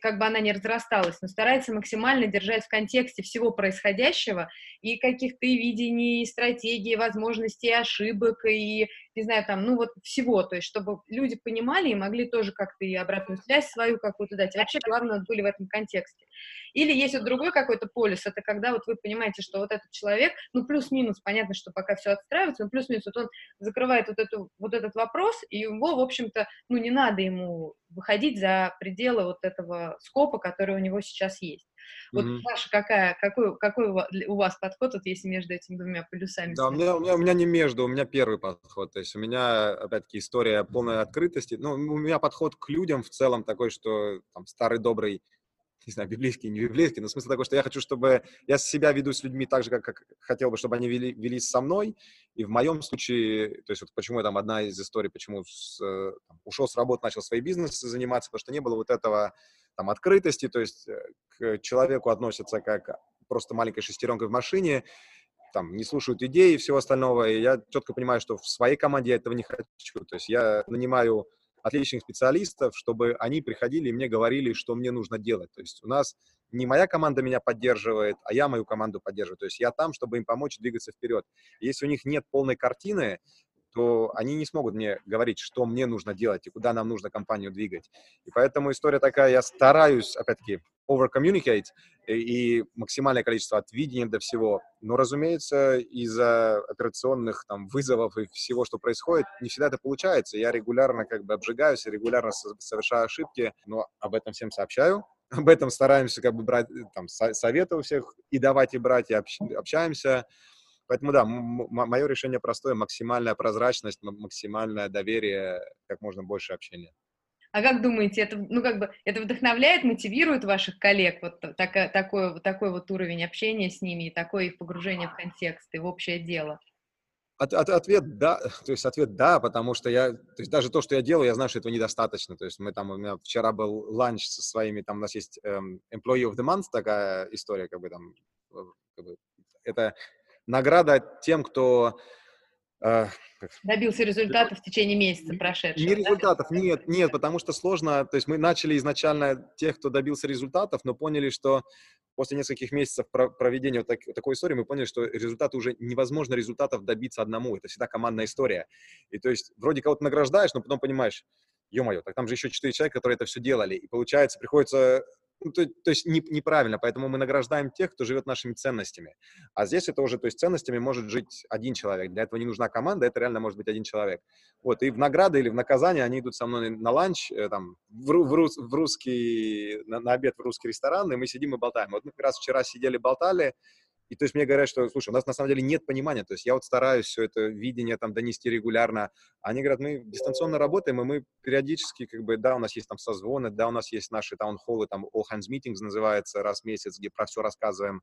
как 0.00 0.18
бы 0.18 0.26
она 0.26 0.40
не 0.40 0.52
разрасталась, 0.52 1.20
но 1.22 1.28
старается 1.28 1.72
максимально 1.72 2.26
держать 2.26 2.64
в 2.64 2.68
контексте 2.68 3.22
всего 3.22 3.52
происходящего 3.52 4.48
и 4.82 4.98
каких-то 4.98 5.46
видений, 5.46 6.26
стратегий, 6.26 6.96
возможностей, 6.96 7.72
ошибок 7.72 8.44
и, 8.44 8.88
не 9.16 9.22
знаю, 9.22 9.44
там, 9.46 9.64
ну 9.64 9.76
вот 9.76 9.90
всего, 10.02 10.42
то 10.42 10.56
есть 10.56 10.68
чтобы 10.68 11.00
люди 11.08 11.36
понимали 11.42 11.88
и 11.88 11.94
могли 11.94 12.28
тоже 12.28 12.52
как-то 12.52 12.84
и 12.84 12.94
обратную 12.94 13.38
связь 13.38 13.70
свою 13.70 13.98
какую-то 13.98 14.36
дать. 14.36 14.54
И 14.54 14.58
вообще, 14.58 14.78
главное, 14.86 15.24
были 15.26 15.42
в 15.42 15.46
этом 15.46 15.66
контексте. 15.66 16.26
Или 16.74 16.92
есть 16.92 17.14
вот 17.14 17.24
другой 17.24 17.50
какой-то 17.52 17.88
полюс, 17.92 18.26
это 18.26 18.42
когда 18.42 18.72
вот 18.72 18.86
вы 18.86 18.96
понимаете, 18.96 19.42
что 19.42 19.58
вот 19.58 19.72
этот 19.72 19.90
человек, 19.90 20.32
ну 20.52 20.66
плюс-минус, 20.66 21.20
понятно, 21.20 21.54
что 21.54 21.72
пока 21.72 21.96
все 21.96 22.10
отстраивается, 22.10 22.64
но 22.64 22.70
плюс-минус, 22.70 23.06
вот 23.06 23.16
он 23.16 23.28
закрывает 23.58 24.08
вот, 24.08 24.18
эту, 24.18 24.50
вот 24.58 24.74
этот 24.74 24.94
вопрос, 24.94 25.36
и 25.48 25.58
его, 25.58 25.96
в 25.96 26.00
общем-то, 26.00 26.46
ну 26.68 26.76
не 26.76 26.90
надо 26.90 27.22
ему 27.22 27.74
выходить 27.88 28.38
за 28.38 28.74
пределы 28.80 29.24
вот 29.24 29.38
этого 29.42 29.96
скопа, 30.00 30.38
который 30.38 30.74
у 30.74 30.80
него 30.80 31.00
сейчас 31.00 31.40
есть. 31.40 31.66
Вот, 32.12 32.24
mm-hmm. 32.24 32.40
Саша, 32.48 32.70
какая, 32.70 33.16
какой, 33.20 33.56
какой 33.58 33.88
у 33.88 34.36
вас 34.36 34.56
подход, 34.60 34.94
вот 34.94 35.06
если 35.06 35.28
между 35.28 35.54
этими 35.54 35.76
двумя 35.76 36.06
полюсами? 36.10 36.54
Да, 36.54 36.68
у 36.68 36.70
меня, 36.70 36.96
у, 36.96 37.00
меня, 37.00 37.14
у 37.14 37.18
меня 37.18 37.32
не 37.32 37.46
между, 37.46 37.84
у 37.84 37.88
меня 37.88 38.04
первый 38.04 38.38
подход. 38.38 38.92
То 38.92 39.00
есть 39.00 39.14
у 39.16 39.18
меня, 39.18 39.70
опять-таки, 39.70 40.18
история 40.18 40.64
полной 40.64 41.00
открытости. 41.00 41.54
Ну, 41.54 41.72
у 41.72 41.98
меня 41.98 42.18
подход 42.18 42.56
к 42.56 42.68
людям 42.68 43.02
в 43.02 43.10
целом 43.10 43.44
такой, 43.44 43.70
что 43.70 44.20
там 44.34 44.46
старый 44.46 44.78
добрый 44.78 45.22
не 45.86 45.92
знаю, 45.92 46.08
библейский, 46.08 46.50
не 46.50 46.60
библейский, 46.60 47.00
но 47.00 47.06
смысл 47.06 47.28
такой, 47.28 47.44
что 47.44 47.54
я 47.54 47.62
хочу, 47.62 47.80
чтобы 47.80 48.24
я 48.48 48.58
себя 48.58 48.90
веду 48.90 49.12
с 49.12 49.22
людьми 49.22 49.46
так 49.46 49.62
же, 49.62 49.70
как, 49.70 49.84
как 49.84 50.02
хотел 50.18 50.50
бы, 50.50 50.56
чтобы 50.56 50.74
они 50.74 50.88
вели, 50.88 51.12
велись 51.12 51.48
со 51.48 51.60
мной. 51.60 51.96
И 52.34 52.44
в 52.44 52.50
моем 52.50 52.82
случае, 52.82 53.62
то 53.62 53.70
есть 53.70 53.82
вот 53.82 53.92
почему 53.94 54.20
там 54.22 54.36
одна 54.36 54.62
из 54.62 54.78
историй, 54.80 55.10
почему 55.10 55.44
с, 55.44 55.80
э, 55.80 56.12
там, 56.26 56.40
ушел 56.44 56.66
с 56.66 56.76
работы, 56.76 57.04
начал 57.04 57.22
свои 57.22 57.40
бизнесы 57.40 57.86
заниматься, 57.86 58.30
потому 58.30 58.40
что 58.40 58.52
не 58.52 58.60
было 58.60 58.74
вот 58.74 58.90
этого 58.90 59.32
там 59.76 59.90
открытости, 59.90 60.48
то 60.48 60.60
есть 60.60 60.88
э, 60.88 60.98
к 61.28 61.58
человеку 61.58 62.10
относятся 62.10 62.60
как 62.60 62.98
просто 63.28 63.54
маленькой 63.54 63.82
шестеренкой 63.82 64.28
в 64.28 64.30
машине, 64.30 64.84
там, 65.52 65.74
не 65.76 65.84
слушают 65.84 66.22
идеи 66.22 66.54
и 66.54 66.56
всего 66.56 66.78
остального, 66.78 67.28
и 67.28 67.40
я 67.40 67.62
четко 67.70 67.94
понимаю, 67.94 68.20
что 68.20 68.36
в 68.36 68.46
своей 68.46 68.76
команде 68.76 69.10
я 69.10 69.16
этого 69.16 69.34
не 69.34 69.42
хочу, 69.42 70.04
то 70.04 70.16
есть 70.16 70.28
я 70.28 70.64
нанимаю 70.66 71.26
отличных 71.62 72.02
специалистов, 72.02 72.76
чтобы 72.76 73.16
они 73.18 73.42
приходили 73.42 73.88
и 73.88 73.92
мне 73.92 74.08
говорили, 74.08 74.52
что 74.52 74.76
мне 74.76 74.92
нужно 74.92 75.18
делать. 75.18 75.50
То 75.52 75.62
есть 75.62 75.82
у 75.82 75.88
нас 75.88 76.14
не 76.52 76.64
моя 76.64 76.86
команда 76.86 77.22
меня 77.22 77.40
поддерживает, 77.40 78.16
а 78.22 78.32
я 78.32 78.46
мою 78.48 78.64
команду 78.64 79.00
поддерживаю. 79.00 79.38
То 79.38 79.46
есть 79.46 79.58
я 79.58 79.72
там, 79.72 79.92
чтобы 79.92 80.18
им 80.18 80.24
помочь 80.24 80.58
двигаться 80.58 80.92
вперед. 80.92 81.24
Если 81.58 81.84
у 81.84 81.88
них 81.88 82.04
нет 82.04 82.24
полной 82.30 82.54
картины, 82.54 83.18
то 83.76 84.10
они 84.14 84.36
не 84.36 84.46
смогут 84.46 84.74
мне 84.74 85.00
говорить, 85.04 85.38
что 85.38 85.66
мне 85.66 85.84
нужно 85.84 86.14
делать 86.14 86.46
и 86.46 86.50
куда 86.50 86.72
нам 86.72 86.88
нужно 86.88 87.10
компанию 87.10 87.52
двигать. 87.52 87.90
И 88.24 88.30
поэтому 88.30 88.70
история 88.70 88.98
такая, 89.00 89.30
я 89.30 89.42
стараюсь, 89.42 90.16
опять-таки, 90.16 90.60
over-communicate 90.90 91.66
и 92.08 92.64
максимальное 92.74 93.22
количество 93.22 93.58
от 93.58 93.70
видения 93.72 94.06
до 94.06 94.18
всего. 94.18 94.62
Но, 94.80 94.96
разумеется, 94.96 95.76
из-за 95.76 96.62
операционных 96.68 97.44
там 97.46 97.68
вызовов 97.68 98.16
и 98.16 98.26
всего, 98.32 98.64
что 98.64 98.78
происходит, 98.78 99.26
не 99.42 99.50
всегда 99.50 99.66
это 99.66 99.76
получается. 99.76 100.38
Я 100.38 100.52
регулярно 100.52 101.04
как 101.04 101.26
бы 101.26 101.34
обжигаюсь, 101.34 101.84
регулярно 101.84 102.30
совершаю 102.58 103.04
ошибки, 103.04 103.52
но 103.66 103.88
об 104.00 104.14
этом 104.14 104.32
всем 104.32 104.50
сообщаю. 104.50 105.04
Об 105.30 105.48
этом 105.48 105.70
стараемся 105.70 106.22
как 106.22 106.34
бы 106.34 106.44
брать 106.44 106.68
там 106.94 107.08
советы 107.08 107.74
у 107.74 107.82
всех 107.82 108.14
и 108.30 108.38
давать, 108.38 108.74
и 108.74 108.78
брать, 108.78 109.10
и 109.10 109.14
общаемся. 109.14 110.24
Поэтому, 110.88 111.12
да, 111.12 111.24
мое 111.24 112.06
решение 112.06 112.40
простое, 112.40 112.74
максимальная 112.74 113.34
прозрачность, 113.34 113.98
максимальное 114.02 114.88
доверие, 114.88 115.60
как 115.86 116.00
можно 116.00 116.22
больше 116.22 116.52
общения. 116.52 116.92
А 117.52 117.62
как 117.62 117.80
думаете, 117.82 118.20
это, 118.20 118.36
ну, 118.36 118.62
как 118.62 118.78
бы, 118.78 118.90
это 119.04 119.22
вдохновляет, 119.22 119.82
мотивирует 119.82 120.44
ваших 120.44 120.78
коллег, 120.78 121.22
вот 121.22 121.40
так, 121.56 121.92
такой, 121.92 122.34
вот 122.34 122.42
такой 122.42 122.70
вот 122.70 122.90
уровень 122.90 123.24
общения 123.24 123.70
с 123.70 123.80
ними 123.80 124.08
и 124.08 124.10
такое 124.10 124.44
их 124.44 124.58
погружение 124.58 125.08
в 125.08 125.14
контекст 125.14 125.74
и 125.74 125.78
в 125.78 125.86
общее 125.86 126.18
дело? 126.18 126.60
От, 127.38 127.52
от, 127.52 127.68
ответ 127.68 128.18
да, 128.18 128.38
то 128.64 128.72
есть 128.72 128.84
ответ 128.86 129.14
да, 129.14 129.40
потому 129.40 129.74
что 129.74 129.90
я, 129.90 130.12
то 130.12 130.38
есть 130.38 130.50
даже 130.50 130.70
то, 130.70 130.80
что 130.80 130.94
я 130.94 131.02
делаю, 131.02 131.26
я 131.26 131.34
знаю, 131.34 131.48
что 131.48 131.58
этого 131.58 131.72
недостаточно. 131.72 132.36
То 132.36 132.44
есть 132.44 132.58
мы 132.58 132.72
там, 132.72 132.90
у 132.90 132.96
меня 132.96 133.16
вчера 133.18 133.52
был 133.52 133.92
ланч 133.94 134.26
со 134.26 134.42
своими, 134.42 134.82
там 134.82 134.98
у 134.98 135.00
нас 135.00 135.14
есть 135.14 135.38
эм, 135.42 135.80
Employee 135.94 136.30
of 136.30 136.36
the 136.36 136.44
Month 136.44 136.64
такая 136.72 137.26
история, 137.32 137.68
как 137.68 137.80
бы 137.80 137.90
там, 137.90 138.14
э, 138.52 138.56
как 138.96 139.04
бы, 139.04 139.16
это 139.64 139.94
награда 140.46 141.18
тем, 141.22 141.42
кто 141.42 141.98
э, 142.84 143.06
добился 143.62 144.04
результатов 144.04 144.58
в 144.58 144.62
течение 144.62 144.96
месяца 144.96 145.34
прошедшего. 145.34 145.86
Не 145.88 145.94
результатов, 145.94 146.46
да? 146.50 146.56
нет, 146.56 146.88
нет, 146.88 147.12
потому 147.12 147.38
что 147.38 147.52
сложно. 147.52 148.04
То 148.04 148.16
есть 148.16 148.28
мы 148.28 148.38
начали 148.38 148.76
изначально 148.76 149.50
тех, 149.56 149.78
кто 149.78 149.90
добился 149.90 150.26
результатов, 150.26 150.82
но 150.84 150.94
поняли, 150.94 151.30
что 151.30 151.62
после 152.14 152.36
нескольких 152.38 152.72
месяцев 152.72 153.06
проведения 153.10 153.80
вот 153.80 153.88
так, 153.88 154.00
такой 154.14 154.34
истории 154.34 154.54
мы 154.54 154.64
поняли, 154.64 154.86
что 154.86 155.04
результаты 155.04 155.56
уже 155.56 155.76
невозможно 155.78 156.34
результатов 156.34 156.84
добиться 156.84 157.22
одному. 157.22 157.56
Это 157.56 157.68
всегда 157.68 157.86
командная 157.86 158.24
история. 158.24 158.66
И 159.10 159.18
то 159.18 159.28
есть 159.28 159.52
вроде 159.56 159.82
кого-то 159.82 160.04
награждаешь, 160.04 160.54
но 160.54 160.62
потом 160.62 160.80
понимаешь, 160.80 161.24
ё-моё, 161.70 162.02
так 162.02 162.14
там 162.14 162.26
же 162.26 162.34
еще 162.34 162.50
четыре 162.50 162.72
человека, 162.72 162.94
которые 162.98 163.16
это 163.16 163.26
все 163.26 163.40
делали. 163.40 163.74
И 163.74 163.86
получается, 163.86 164.38
приходится 164.38 165.04
ну, 165.44 165.52
то, 165.52 165.66
то 165.66 165.90
есть 165.90 166.06
не, 166.06 166.20
неправильно, 166.30 166.78
поэтому 166.78 167.08
мы 167.08 167.18
награждаем 167.18 167.70
тех, 167.70 167.92
кто 167.92 168.04
живет 168.04 168.26
нашими 168.26 168.52
ценностями. 168.54 169.14
А 169.54 169.66
здесь 169.66 169.88
это 169.88 170.02
уже, 170.02 170.18
то 170.18 170.26
есть 170.26 170.38
ценностями 170.38 170.78
может 170.78 171.10
жить 171.10 171.44
один 171.50 171.74
человек. 171.74 172.12
Для 172.12 172.22
этого 172.22 172.38
не 172.38 172.46
нужна 172.46 172.68
команда, 172.68 173.06
это 173.06 173.20
реально 173.20 173.40
может 173.40 173.58
быть 173.58 173.68
один 173.68 173.84
человек. 173.84 174.20
Вот, 174.62 174.82
и 174.82 174.90
в 174.90 174.98
награды 174.98 175.38
или 175.38 175.48
в 175.48 175.54
наказание 175.54 176.04
они 176.04 176.20
идут 176.20 176.34
со 176.34 176.46
мной 176.46 176.70
на 176.70 176.90
ланч, 176.90 177.30
э, 177.32 177.48
там, 177.48 177.76
в, 177.88 178.12
в, 178.12 178.68
в 178.68 178.74
русский, 178.74 179.82
на, 179.86 180.00
на 180.00 180.12
обед 180.12 180.34
в 180.36 180.40
русский 180.40 180.68
ресторан, 180.68 181.12
и 181.12 181.16
мы 181.16 181.26
сидим 181.26 181.54
и 181.54 181.58
болтаем. 181.58 181.90
Вот 181.90 182.04
мы 182.04 182.12
как 182.12 182.26
раз 182.26 182.38
вчера 182.38 182.64
сидели, 182.64 182.96
болтали, 182.96 183.54
и 184.08 184.16
то 184.16 184.24
есть 184.24 184.34
мне 184.34 184.46
говорят, 184.46 184.68
что, 184.68 184.88
слушай, 184.88 185.10
у 185.10 185.12
нас 185.12 185.26
на 185.26 185.32
самом 185.32 185.48
деле 185.48 185.62
нет 185.62 185.84
понимания, 185.84 186.24
то 186.24 186.34
есть 186.34 186.46
я 186.46 186.54
вот 186.54 186.64
стараюсь 186.64 187.06
все 187.06 187.24
это 187.24 187.40
видение 187.46 187.96
там 187.96 188.14
донести 188.14 188.48
регулярно. 188.48 189.10
Они 189.42 189.62
говорят, 189.62 189.80
мы 189.80 190.02
дистанционно 190.04 190.58
работаем, 190.58 191.00
и 191.00 191.04
мы 191.04 191.24
периодически, 191.42 192.06
как 192.06 192.22
бы, 192.22 192.36
да, 192.36 192.56
у 192.56 192.58
нас 192.58 192.76
есть 192.76 192.88
там 192.88 192.98
созвоны, 192.98 193.50
да, 193.50 193.68
у 193.68 193.72
нас 193.72 193.92
есть 193.92 194.10
наши 194.10 194.36
таунхоллы, 194.36 194.86
там 194.86 195.06
all 195.06 195.22
hands 195.32 195.50
meetings 195.50 195.80
называется 195.80 196.42
раз 196.42 196.60
в 196.62 196.64
месяц, 196.64 196.98
где 196.98 197.10
про 197.10 197.26
все 197.26 197.42
рассказываем, 197.42 198.02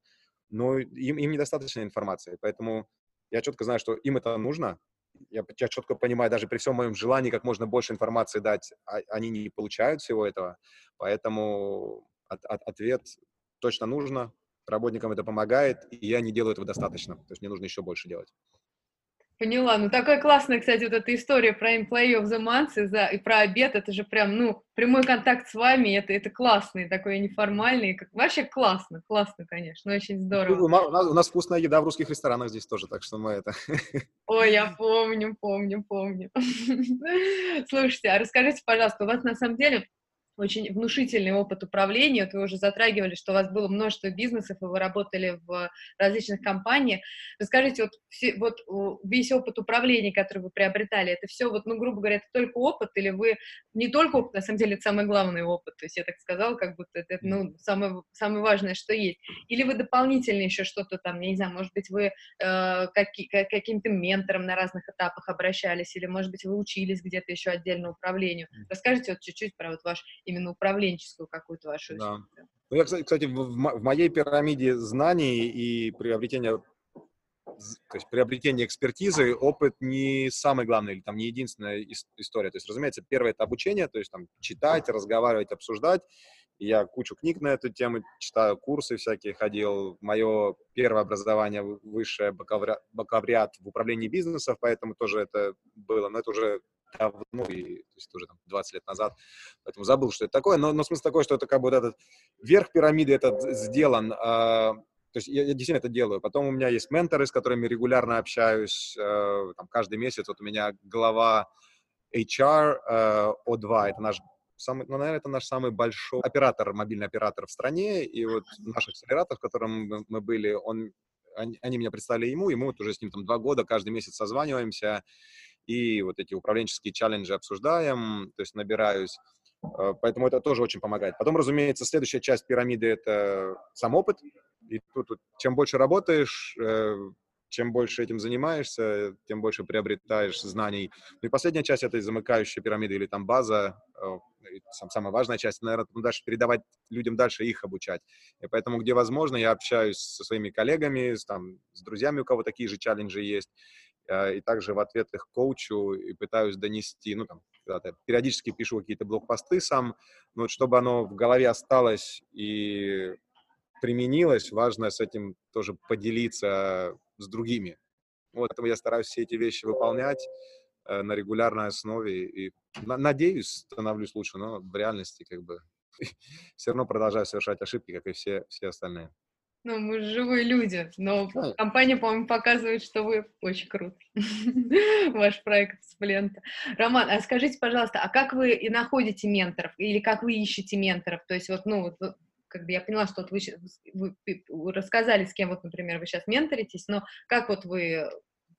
но 0.49 0.77
им, 0.77 1.17
им 1.17 1.31
недостаточно 1.31 1.81
информации, 1.81 2.37
поэтому 2.41 2.87
я 3.31 3.41
четко 3.41 3.63
знаю, 3.63 3.79
что 3.79 3.93
им 3.93 4.17
это 4.17 4.37
нужно, 4.37 4.79
я, 5.29 5.43
я 5.57 5.67
четко 5.67 5.95
понимаю, 5.95 6.29
даже 6.29 6.47
при 6.47 6.57
всем 6.57 6.75
моем 6.75 6.95
желании 6.95 7.29
как 7.29 7.43
можно 7.43 7.67
больше 7.67 7.93
информации 7.93 8.39
дать, 8.39 8.73
а, 8.85 8.99
они 9.09 9.29
не 9.29 9.49
получают 9.49 10.01
всего 10.01 10.25
этого, 10.25 10.57
поэтому 10.97 12.07
от, 12.27 12.43
от, 12.45 12.61
ответ 12.63 13.01
точно 13.59 13.85
нужно, 13.85 14.33
работникам 14.67 15.11
это 15.11 15.23
помогает, 15.23 15.79
и 15.91 16.07
я 16.07 16.21
не 16.21 16.31
делаю 16.31 16.53
этого 16.53 16.67
достаточно. 16.67 17.15
То 17.15 17.31
есть 17.31 17.41
мне 17.41 17.49
нужно 17.49 17.65
еще 17.65 17.81
больше 17.81 18.07
делать. 18.07 18.33
Поняла. 19.39 19.77
Ну, 19.77 19.89
такая 19.89 20.21
классная, 20.21 20.59
кстати, 20.59 20.83
вот 20.83 20.93
эта 20.93 21.13
история 21.13 21.53
про 21.53 21.75
Employee 21.75 22.21
of 22.21 22.25
the 22.25 22.39
Month 22.39 22.81
и, 22.81 22.85
за, 22.85 23.07
и 23.07 23.17
про 23.17 23.39
обед. 23.39 23.75
Это 23.75 23.91
же 23.91 24.03
прям, 24.03 24.37
ну, 24.37 24.63
прямой 24.75 25.03
контакт 25.03 25.49
с 25.49 25.53
вами. 25.55 25.97
Это, 25.97 26.13
это 26.13 26.29
классный, 26.29 26.87
такой 26.87 27.19
неформальный. 27.19 27.95
Как, 27.95 28.09
вообще 28.13 28.45
классно, 28.45 29.01
классно, 29.07 29.45
конечно. 29.47 29.93
Очень 29.93 30.19
здорово. 30.19 30.63
У 30.63 30.67
нас, 30.67 31.07
у 31.07 31.13
нас 31.13 31.27
вкусная 31.27 31.59
еда 31.59 31.81
в 31.81 31.83
русских 31.83 32.09
ресторанах 32.09 32.49
здесь 32.49 32.67
тоже, 32.67 32.87
так 32.87 33.03
что 33.03 33.17
мы 33.17 33.31
это... 33.31 33.53
Ой, 34.27 34.51
я 34.51 34.75
помню, 34.77 35.35
помню, 35.39 35.83
помню. 35.85 36.29
Слушайте, 37.67 38.09
а 38.09 38.19
расскажите, 38.19 38.61
пожалуйста, 38.65 39.03
у 39.03 39.07
вас 39.07 39.23
на 39.23 39.35
самом 39.35 39.57
деле 39.57 39.87
очень 40.37 40.73
внушительный 40.73 41.33
опыт 41.33 41.63
управления. 41.63 42.25
Вот 42.25 42.33
вы 42.33 42.43
уже 42.43 42.57
затрагивали, 42.57 43.15
что 43.15 43.31
у 43.31 43.35
вас 43.35 43.51
было 43.51 43.67
множество 43.67 44.09
бизнесов, 44.09 44.57
и 44.61 44.65
вы 44.65 44.79
работали 44.79 45.39
в 45.45 45.69
различных 45.97 46.41
компаниях. 46.41 47.01
Расскажите, 47.39 47.83
вот, 47.83 47.91
все, 48.09 48.35
вот 48.35 48.57
весь 49.03 49.31
опыт 49.31 49.59
управления, 49.59 50.11
который 50.11 50.39
вы 50.39 50.49
приобретали, 50.49 51.13
это 51.13 51.27
все, 51.27 51.49
вот, 51.49 51.65
ну, 51.65 51.77
грубо 51.77 51.97
говоря, 51.97 52.15
это 52.17 52.25
только 52.33 52.57
опыт, 52.57 52.89
или 52.95 53.09
вы 53.09 53.37
не 53.73 53.87
только 53.87 54.17
опыт, 54.17 54.33
на 54.33 54.41
самом 54.41 54.57
деле, 54.57 54.73
это 54.73 54.81
самый 54.81 55.05
главный 55.05 55.43
опыт, 55.43 55.75
то 55.77 55.85
есть 55.85 55.97
я 55.97 56.03
так 56.03 56.19
сказала, 56.19 56.55
как 56.55 56.75
будто 56.75 56.99
это, 56.99 57.17
ну, 57.21 57.55
самое, 57.57 58.01
самое 58.11 58.41
важное, 58.41 58.73
что 58.73 58.93
есть. 58.93 59.19
Или 59.47 59.63
вы 59.63 59.75
дополнительно 59.75 60.41
еще 60.41 60.63
что-то 60.63 60.97
там, 60.97 61.19
я 61.21 61.29
не 61.29 61.35
знаю, 61.35 61.53
может 61.53 61.73
быть, 61.73 61.89
вы 61.89 62.11
э, 62.39 62.87
каки, 62.93 63.27
каким-то 63.27 63.89
ментором 63.89 64.45
на 64.45 64.55
разных 64.55 64.87
этапах 64.89 65.29
обращались, 65.29 65.95
или, 65.95 66.05
может 66.05 66.31
быть, 66.31 66.43
вы 66.43 66.57
учились 66.57 67.01
где-то 67.01 67.31
еще 67.31 67.51
отдельно 67.51 67.91
управлению. 67.91 68.47
Расскажите 68.69 69.13
вот 69.13 69.21
чуть-чуть 69.21 69.55
про 69.57 69.71
вот 69.71 69.83
ваш 69.83 70.03
именно 70.25 70.51
управленческую 70.51 71.27
какую-то 71.27 71.69
вашу 71.69 71.97
да. 71.97 72.17
Ну, 72.69 72.77
я, 72.77 72.85
кстати, 72.85 73.25
в, 73.25 73.35
в 73.35 73.83
моей 73.83 74.09
пирамиде 74.09 74.75
знаний 74.75 75.47
и 75.47 75.91
приобретения 75.91 76.59
то 77.45 77.97
есть 77.97 78.09
приобретение 78.09 78.65
экспертизы, 78.65 79.35
опыт 79.35 79.75
не 79.79 80.29
самый 80.31 80.65
главный 80.65 80.93
или 80.93 81.01
там 81.01 81.17
не 81.17 81.25
единственная 81.25 81.85
история. 82.17 82.49
То 82.49 82.57
есть, 82.57 82.67
разумеется, 82.67 83.03
первое 83.07 83.31
это 83.31 83.43
обучение, 83.43 83.87
то 83.87 83.99
есть 83.99 84.11
там 84.11 84.27
читать, 84.39 84.89
разговаривать, 84.89 85.51
обсуждать. 85.51 86.01
Я 86.59 86.85
кучу 86.85 87.15
книг 87.15 87.41
на 87.41 87.49
эту 87.49 87.69
тему 87.69 88.03
читаю, 88.19 88.57
курсы 88.57 88.95
всякие 88.95 89.33
ходил. 89.33 89.97
Мое 90.01 90.55
первое 90.73 91.01
образование 91.01 91.61
высшее 91.61 92.31
бакалавриат 92.31 93.55
в 93.59 93.67
управлении 93.67 94.07
бизнесом, 94.07 94.57
поэтому 94.59 94.95
тоже 94.95 95.21
это 95.21 95.53
было, 95.75 96.09
но 96.09 96.19
это 96.19 96.31
уже 96.31 96.61
давно, 96.97 97.43
и, 97.49 97.77
то 97.77 97.95
есть 97.95 98.15
уже 98.15 98.25
там, 98.25 98.37
20 98.47 98.73
лет 98.73 98.87
назад, 98.87 99.13
поэтому 99.63 99.83
забыл, 99.83 100.11
что 100.11 100.25
это 100.25 100.31
такое, 100.31 100.57
но, 100.57 100.73
но 100.73 100.83
смысл 100.83 101.01
такой, 101.03 101.23
что 101.23 101.35
это 101.35 101.47
как 101.47 101.61
бы 101.61 101.69
вот 101.69 101.75
этот 101.75 101.95
верх 102.41 102.71
пирамиды 102.71 103.13
этот 103.13 103.41
сделан, 103.57 104.13
э, 104.13 104.15
то 105.13 105.17
есть 105.17 105.27
я, 105.27 105.43
я 105.43 105.53
действительно 105.53 105.77
это 105.77 105.89
делаю. 105.89 106.21
Потом 106.21 106.47
у 106.47 106.51
меня 106.51 106.69
есть 106.69 106.89
менторы, 106.89 107.27
с 107.27 107.31
которыми 107.31 107.67
регулярно 107.67 108.17
общаюсь, 108.17 108.97
э, 108.97 109.53
там, 109.55 109.67
каждый 109.67 109.99
месяц. 109.99 110.27
Вот 110.27 110.41
у 110.41 110.43
меня 110.43 110.73
глава 110.81 111.47
HR 112.15 112.79
э, 112.89 113.33
O2, 113.47 113.89
это 113.89 114.01
наш 114.01 114.17
самый, 114.57 114.87
ну, 114.87 114.97
наверное, 114.97 115.19
это 115.19 115.29
наш 115.29 115.45
самый 115.45 115.71
большой 115.71 116.21
оператор, 116.21 116.73
мобильный 116.73 117.05
оператор 117.05 117.45
в 117.45 117.51
стране, 117.51 118.05
и 118.05 118.25
вот 118.25 118.45
наш 118.59 118.87
акселератор, 118.87 119.37
в 119.37 119.41
котором 119.41 120.05
мы 120.07 120.21
были, 120.21 120.53
он, 120.53 120.91
они, 121.35 121.59
они 121.61 121.77
меня 121.77 121.91
представили 121.91 122.27
ему, 122.27 122.49
и 122.49 122.55
мы 122.55 122.67
вот 122.67 122.79
уже 122.79 122.93
с 122.93 123.01
ним 123.01 123.11
там 123.11 123.25
два 123.25 123.37
года 123.37 123.65
каждый 123.65 123.89
месяц 123.89 124.15
созваниваемся, 124.15 125.03
и 125.65 126.01
вот 126.01 126.19
эти 126.19 126.33
управленческие 126.33 126.93
челленджи 126.93 127.33
обсуждаем, 127.33 128.31
то 128.35 128.41
есть 128.41 128.55
набираюсь. 128.55 129.17
Э, 129.63 129.93
поэтому 130.01 130.27
это 130.27 130.39
тоже 130.39 130.61
очень 130.61 130.79
помогает. 130.79 131.17
Потом, 131.17 131.37
разумеется, 131.37 131.85
следующая 131.85 132.21
часть 132.21 132.45
пирамиды— 132.47 132.87
это 132.87 133.55
сам 133.73 133.95
опыт. 133.95 134.17
И 134.69 134.79
тут, 134.93 135.19
чем 135.39 135.55
больше 135.55 135.77
работаешь, 135.77 136.55
э, 136.61 136.95
чем 137.53 137.71
больше 137.71 138.03
этим 138.03 138.19
занимаешься, 138.19 139.15
тем 139.25 139.41
больше 139.41 139.63
приобретаешь 139.63 140.41
знаний. 140.41 140.91
Ну 141.21 141.27
и 141.27 141.29
последняя 141.29 141.63
часть 141.63 141.83
этой 141.83 142.01
замыкающей 142.01 142.63
пирамиды 142.63 142.95
или 142.95 143.05
там 143.05 143.27
база, 143.27 143.79
э, 144.01 144.59
самая 144.89 145.11
важная 145.11 145.37
часть, 145.37 145.61
наверное, 145.61 145.85
дальше 146.01 146.23
передавать 146.25 146.61
людям 146.89 147.15
дальше, 147.15 147.45
их 147.45 147.63
обучать. 147.63 148.01
И 148.41 148.47
поэтому, 148.47 148.79
где 148.79 148.93
возможно, 148.95 149.37
я 149.37 149.51
общаюсь 149.51 149.97
со 149.99 150.23
своими 150.23 150.49
коллегами, 150.49 151.13
с, 151.13 151.25
там, 151.25 151.59
с 151.73 151.83
друзьями, 151.83 152.21
у 152.21 152.25
кого 152.25 152.41
такие 152.43 152.67
же 152.67 152.77
челленджи 152.77 153.21
есть, 153.21 153.49
и 154.09 154.41
также 154.41 154.73
в 154.73 154.79
ответ 154.79 155.07
их 155.13 155.27
коучу 155.31 155.93
и 155.93 156.13
пытаюсь 156.13 156.57
донести, 156.57 157.15
ну, 157.15 157.25
там, 157.25 157.41
периодически 158.05 158.51
пишу 158.51 158.79
какие-то 158.79 159.05
блокпосты 159.05 159.61
сам, 159.61 159.95
но 160.35 160.43
вот 160.43 160.51
чтобы 160.51 160.77
оно 160.77 161.05
в 161.05 161.15
голове 161.15 161.47
осталось 161.47 162.21
и 162.31 163.15
применилось, 163.81 164.51
важно 164.51 164.89
с 164.89 164.99
этим 164.99 165.35
тоже 165.51 165.75
поделиться 165.87 166.97
с 167.17 167.27
другими. 167.27 167.77
Вот, 168.33 168.49
поэтому 168.49 168.67
я 168.67 168.75
стараюсь 168.75 169.07
все 169.07 169.23
эти 169.23 169.35
вещи 169.35 169.65
выполнять 169.65 170.25
э, 170.85 171.01
на 171.01 171.13
регулярной 171.13 171.67
основе 171.67 172.25
и, 172.25 172.51
надеюсь, 172.85 173.65
становлюсь 173.69 174.15
лучше, 174.15 174.37
но 174.37 174.59
в 174.59 174.75
реальности 174.75 175.23
как 175.29 175.43
бы 175.43 175.59
все 176.55 176.71
равно 176.71 176.85
продолжаю 176.85 177.25
совершать 177.25 177.61
ошибки, 177.61 177.91
как 177.91 178.07
и 178.07 178.13
все, 178.13 178.45
все 178.49 178.69
остальные. 178.69 179.11
Ну, 179.65 179.79
мы 179.79 180.01
живые 180.01 180.43
люди, 180.43 180.91
но 180.97 181.29
да. 181.33 181.53
компания, 181.53 181.95
по-моему, 181.95 182.27
показывает, 182.27 182.83
что 182.83 183.03
вы 183.03 183.25
очень 183.41 183.69
круто. 183.69 183.97
Ваш 185.13 185.41
проект 185.43 185.81
Сплента. 185.85 186.41
Роман, 186.77 187.09
а 187.09 187.21
скажите, 187.21 187.57
пожалуйста, 187.59 187.99
а 187.99 188.09
как 188.09 188.33
вы 188.33 188.53
и 188.53 188.69
находите 188.69 189.29
менторов? 189.29 189.71
Или 189.77 189.99
как 189.99 190.21
вы 190.21 190.33
ищете 190.33 190.75
менторов? 190.75 191.21
То 191.27 191.33
есть 191.33 191.47
вот, 191.47 191.65
ну, 191.65 191.81
вот, 191.81 191.97
как 192.49 192.65
бы 192.65 192.73
я 192.73 192.81
поняла, 192.81 193.07
что 193.07 193.21
вот 193.21 193.31
вы, 193.31 193.39
вы, 193.93 194.15
вы 194.49 194.73
рассказали, 194.73 195.23
с 195.23 195.33
кем 195.33 195.49
вот, 195.49 195.63
например, 195.63 195.99
вы 195.99 196.07
сейчас 196.07 196.27
менторитесь, 196.27 196.89
но 196.89 197.03
как 197.27 197.47
вот 197.47 197.63
вы 197.63 198.09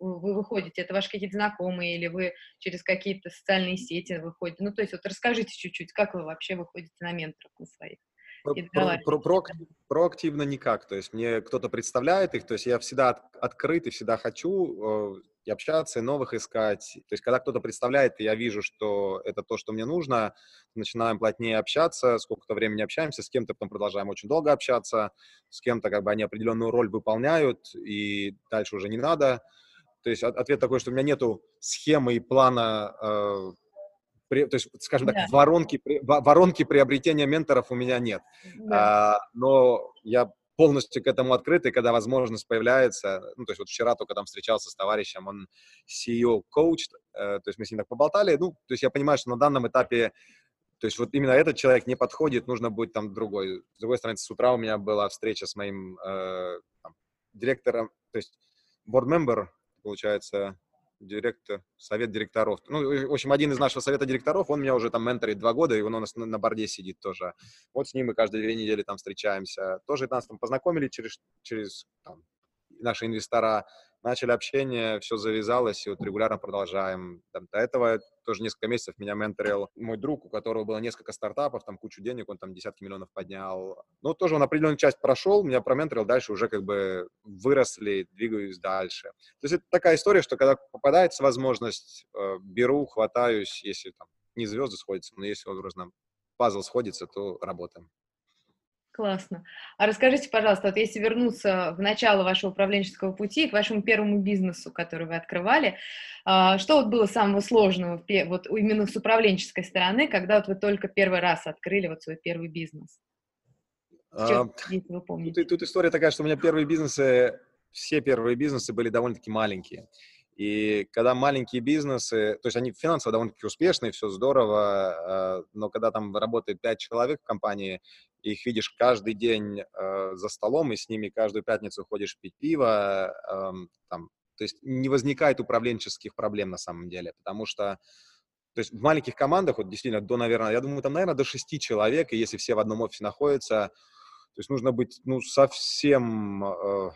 вы 0.00 0.34
выходите, 0.34 0.82
это 0.82 0.92
ваши 0.92 1.10
какие-то 1.10 1.36
знакомые, 1.36 1.96
или 1.96 2.08
вы 2.08 2.34
через 2.58 2.82
какие-то 2.82 3.30
социальные 3.30 3.76
сети 3.76 4.14
выходите? 4.14 4.64
Ну, 4.64 4.72
то 4.72 4.82
есть 4.82 4.92
вот 4.92 5.06
расскажите 5.06 5.54
чуть-чуть, 5.56 5.92
как 5.92 6.14
вы 6.14 6.24
вообще 6.24 6.56
выходите 6.56 6.94
на 7.00 7.12
менторов 7.12 7.52
на 7.58 7.66
своих? 7.66 7.98
Про, 8.44 8.98
про, 9.04 9.18
про, 9.18 9.42
проактивно 9.88 10.42
никак, 10.42 10.86
то 10.86 10.94
есть 10.94 11.14
мне 11.14 11.40
кто-то 11.40 11.70
представляет 11.70 12.34
их, 12.34 12.46
то 12.46 12.52
есть 12.52 12.66
я 12.66 12.78
всегда 12.78 13.08
от, 13.10 13.36
открыт 13.40 13.86
и 13.86 13.90
всегда 13.90 14.18
хочу 14.18 15.14
э, 15.16 15.22
и 15.46 15.50
общаться, 15.50 15.98
и 15.98 16.02
новых 16.02 16.34
искать. 16.34 16.98
То 17.08 17.14
есть 17.14 17.22
когда 17.22 17.38
кто-то 17.38 17.60
представляет, 17.60 18.20
и 18.20 18.24
я 18.24 18.34
вижу, 18.34 18.62
что 18.62 19.20
это 19.24 19.42
то, 19.42 19.56
что 19.56 19.72
мне 19.72 19.84
нужно, 19.84 20.34
начинаем 20.74 21.18
плотнее 21.18 21.58
общаться, 21.58 22.18
сколько-то 22.18 22.54
времени 22.54 22.82
общаемся, 22.82 23.22
с 23.22 23.30
кем-то 23.30 23.54
потом 23.54 23.70
продолжаем 23.70 24.08
очень 24.08 24.28
долго 24.28 24.52
общаться, 24.52 25.12
с 25.48 25.60
кем-то 25.60 25.90
как 25.90 26.02
бы 26.02 26.10
они 26.10 26.22
определенную 26.22 26.70
роль 26.70 26.90
выполняют, 26.90 27.74
и 27.74 28.36
дальше 28.50 28.76
уже 28.76 28.88
не 28.88 28.98
надо. 28.98 29.42
То 30.02 30.10
есть 30.10 30.22
ответ 30.22 30.60
такой, 30.60 30.80
что 30.80 30.90
у 30.90 30.92
меня 30.92 31.02
нету 31.02 31.42
схемы 31.60 32.14
и 32.14 32.20
плана 32.20 32.94
э, 33.00 33.52
то 34.28 34.36
есть, 34.52 34.68
скажем 34.80 35.08
так, 35.08 35.16
да. 35.16 35.26
воронки, 35.30 35.80
воронки 36.02 36.64
приобретения 36.64 37.26
менторов 37.26 37.70
у 37.70 37.74
меня 37.74 37.98
нет. 37.98 38.22
Да. 38.56 39.16
А, 39.16 39.18
но 39.32 39.92
я 40.02 40.30
полностью 40.56 41.02
к 41.02 41.06
этому 41.06 41.34
открыт, 41.34 41.66
и 41.66 41.70
когда 41.70 41.92
возможность 41.92 42.46
появляется, 42.46 43.20
ну, 43.36 43.44
то 43.44 43.52
есть 43.52 43.58
вот 43.58 43.68
вчера 43.68 43.94
только 43.94 44.14
там 44.14 44.24
встречался 44.24 44.70
с 44.70 44.74
товарищем, 44.74 45.26
он 45.26 45.48
CEO-коуч, 45.88 46.86
э, 47.14 47.40
то 47.40 47.48
есть 47.48 47.58
мы 47.58 47.64
с 47.64 47.70
ним 47.70 47.78
так 47.78 47.88
поболтали, 47.88 48.36
ну, 48.36 48.52
то 48.52 48.72
есть 48.72 48.82
я 48.82 48.90
понимаю, 48.90 49.18
что 49.18 49.30
на 49.30 49.36
данном 49.36 49.66
этапе, 49.66 50.12
то 50.78 50.86
есть 50.86 50.98
вот 50.98 51.10
именно 51.12 51.32
этот 51.32 51.56
человек 51.56 51.86
не 51.86 51.96
подходит, 51.96 52.46
нужно 52.46 52.70
будет 52.70 52.92
там 52.92 53.14
другой. 53.14 53.62
С 53.74 53.80
другой 53.80 53.98
стороны, 53.98 54.16
с 54.16 54.30
утра 54.30 54.52
у 54.52 54.56
меня 54.56 54.78
была 54.78 55.08
встреча 55.08 55.46
с 55.46 55.56
моим 55.56 55.98
э, 55.98 56.60
там, 56.82 56.94
директором, 57.32 57.90
то 58.12 58.18
есть 58.18 58.38
board 58.88 59.06
member, 59.06 59.48
получается, 59.82 60.56
директор, 61.00 61.62
совет 61.76 62.10
директоров. 62.10 62.60
Ну, 62.68 63.08
в 63.08 63.12
общем, 63.12 63.32
один 63.32 63.52
из 63.52 63.58
нашего 63.58 63.80
совета 63.80 64.06
директоров, 64.06 64.50
он 64.50 64.60
меня 64.60 64.74
уже 64.74 64.90
там 64.90 65.04
менторит 65.04 65.38
два 65.38 65.52
года, 65.52 65.74
и 65.74 65.80
он 65.80 65.94
у 65.94 66.00
нас 66.00 66.14
на, 66.14 66.26
на 66.26 66.38
борде 66.38 66.66
сидит 66.66 66.98
тоже. 67.00 67.34
Вот 67.72 67.88
с 67.88 67.94
ним 67.94 68.06
мы 68.06 68.14
каждые 68.14 68.42
две 68.42 68.54
недели 68.54 68.82
там 68.82 68.96
встречаемся. 68.96 69.80
Тоже 69.86 70.06
нас 70.10 70.26
там 70.26 70.38
познакомили 70.38 70.88
через, 70.88 71.20
через 71.42 71.86
там, 72.04 72.22
наши 72.80 73.06
инвестора 73.06 73.66
начали 74.04 74.30
общение, 74.30 75.00
все 75.00 75.16
завязалось, 75.16 75.86
и 75.86 75.90
вот 75.90 76.00
регулярно 76.02 76.38
продолжаем. 76.38 77.22
Там, 77.32 77.48
до 77.50 77.58
этого 77.58 78.00
тоже 78.24 78.42
несколько 78.42 78.68
месяцев 78.68 78.94
меня 78.98 79.14
менторил 79.14 79.70
мой 79.74 79.96
друг, 79.96 80.26
у 80.26 80.28
которого 80.28 80.64
было 80.64 80.78
несколько 80.78 81.12
стартапов, 81.12 81.64
там 81.64 81.78
кучу 81.78 82.02
денег, 82.02 82.28
он 82.28 82.38
там 82.38 82.54
десятки 82.54 82.84
миллионов 82.84 83.08
поднял. 83.12 83.82
Ну, 84.02 84.14
тоже 84.14 84.36
он 84.36 84.42
определенную 84.42 84.76
часть 84.76 85.00
прошел, 85.00 85.42
меня 85.42 85.60
променторил, 85.60 86.04
дальше 86.04 86.32
уже 86.32 86.48
как 86.48 86.62
бы 86.62 87.08
выросли, 87.24 88.06
двигаюсь 88.12 88.58
дальше. 88.58 89.08
То 89.40 89.44
есть 89.44 89.54
это 89.54 89.64
такая 89.70 89.96
история, 89.96 90.22
что 90.22 90.36
когда 90.36 90.56
попадается 90.56 91.22
возможность, 91.22 92.06
э, 92.14 92.36
беру, 92.42 92.86
хватаюсь, 92.86 93.64
если 93.64 93.92
там 93.92 94.06
не 94.36 94.46
звезды 94.46 94.76
сходятся, 94.76 95.14
но 95.16 95.24
если 95.24 95.48
образно 95.48 95.90
пазл 96.36 96.62
сходится, 96.62 97.06
то 97.06 97.38
работаем. 97.40 97.88
Классно. 98.94 99.42
А 99.76 99.88
расскажите, 99.88 100.28
пожалуйста, 100.28 100.68
вот 100.68 100.76
если 100.76 101.00
вернуться 101.00 101.74
в 101.76 101.80
начало 101.80 102.22
вашего 102.22 102.52
управленческого 102.52 103.10
пути, 103.10 103.48
к 103.48 103.52
вашему 103.52 103.82
первому 103.82 104.20
бизнесу, 104.20 104.70
который 104.70 105.08
вы 105.08 105.16
открывали, 105.16 105.78
а, 106.24 106.58
что 106.58 106.76
вот 106.76 106.86
было 106.86 107.06
самого 107.06 107.40
сложного 107.40 108.04
вот 108.26 108.46
именно 108.46 108.86
с 108.86 108.94
управленческой 108.94 109.64
стороны, 109.64 110.06
когда 110.06 110.36
вот 110.36 110.46
вы 110.46 110.54
только 110.54 110.86
первый 110.86 111.18
раз 111.18 111.44
открыли 111.48 111.88
вот 111.88 112.04
свой 112.04 112.16
первый 112.22 112.46
бизнес? 112.46 113.00
А, 114.12 114.44
вы 114.88 115.00
помните. 115.00 115.40
Тут, 115.40 115.48
тут 115.48 115.62
история 115.62 115.90
такая, 115.90 116.12
что 116.12 116.22
у 116.22 116.26
меня 116.26 116.36
первые 116.36 116.64
бизнесы, 116.64 117.40
все 117.72 118.00
первые 118.00 118.36
бизнесы 118.36 118.72
были 118.72 118.90
довольно-таки 118.90 119.28
маленькие. 119.28 119.88
И 120.36 120.88
когда 120.92 121.16
маленькие 121.16 121.62
бизнесы, 121.62 122.38
то 122.40 122.46
есть 122.46 122.56
они 122.56 122.72
финансово 122.72 123.10
довольно-таки 123.10 123.44
успешные, 123.44 123.90
все 123.90 124.08
здорово, 124.08 124.60
а, 124.60 125.44
но 125.52 125.68
когда 125.68 125.90
там 125.90 126.16
работает 126.16 126.60
пять 126.60 126.78
человек 126.78 127.20
в 127.22 127.26
компании, 127.26 127.80
их 128.30 128.46
видишь 128.46 128.70
каждый 128.70 129.14
день 129.14 129.60
э, 129.60 130.10
за 130.14 130.28
столом, 130.28 130.72
и 130.72 130.76
с 130.76 130.88
ними 130.88 131.08
каждую 131.08 131.42
пятницу 131.42 131.84
ходишь 131.84 132.18
пить 132.20 132.34
пиво, 132.38 133.12
э, 133.12 133.52
там, 133.88 134.08
то 134.36 134.44
есть 134.44 134.58
не 134.62 134.88
возникает 134.88 135.40
управленческих 135.40 136.14
проблем 136.14 136.50
на 136.50 136.58
самом 136.58 136.88
деле, 136.88 137.12
потому 137.22 137.46
что 137.46 137.78
то 138.54 138.60
есть 138.60 138.72
в 138.72 138.80
маленьких 138.80 139.16
командах, 139.16 139.58
вот 139.58 139.68
действительно, 139.68 140.00
до, 140.00 140.16
наверное, 140.16 140.52
я 140.52 140.60
думаю, 140.60 140.80
там, 140.80 140.92
наверное, 140.92 141.16
до 141.16 141.24
шести 141.24 141.58
человек, 141.58 142.12
и 142.12 142.16
если 142.16 142.36
все 142.36 142.54
в 142.54 142.60
одном 142.60 142.82
офисе 142.82 143.02
находятся, 143.02 143.70
то 144.34 144.40
есть 144.40 144.48
нужно 144.48 144.72
быть, 144.72 145.00
ну, 145.04 145.20
совсем, 145.20 146.44
э, 146.44 146.90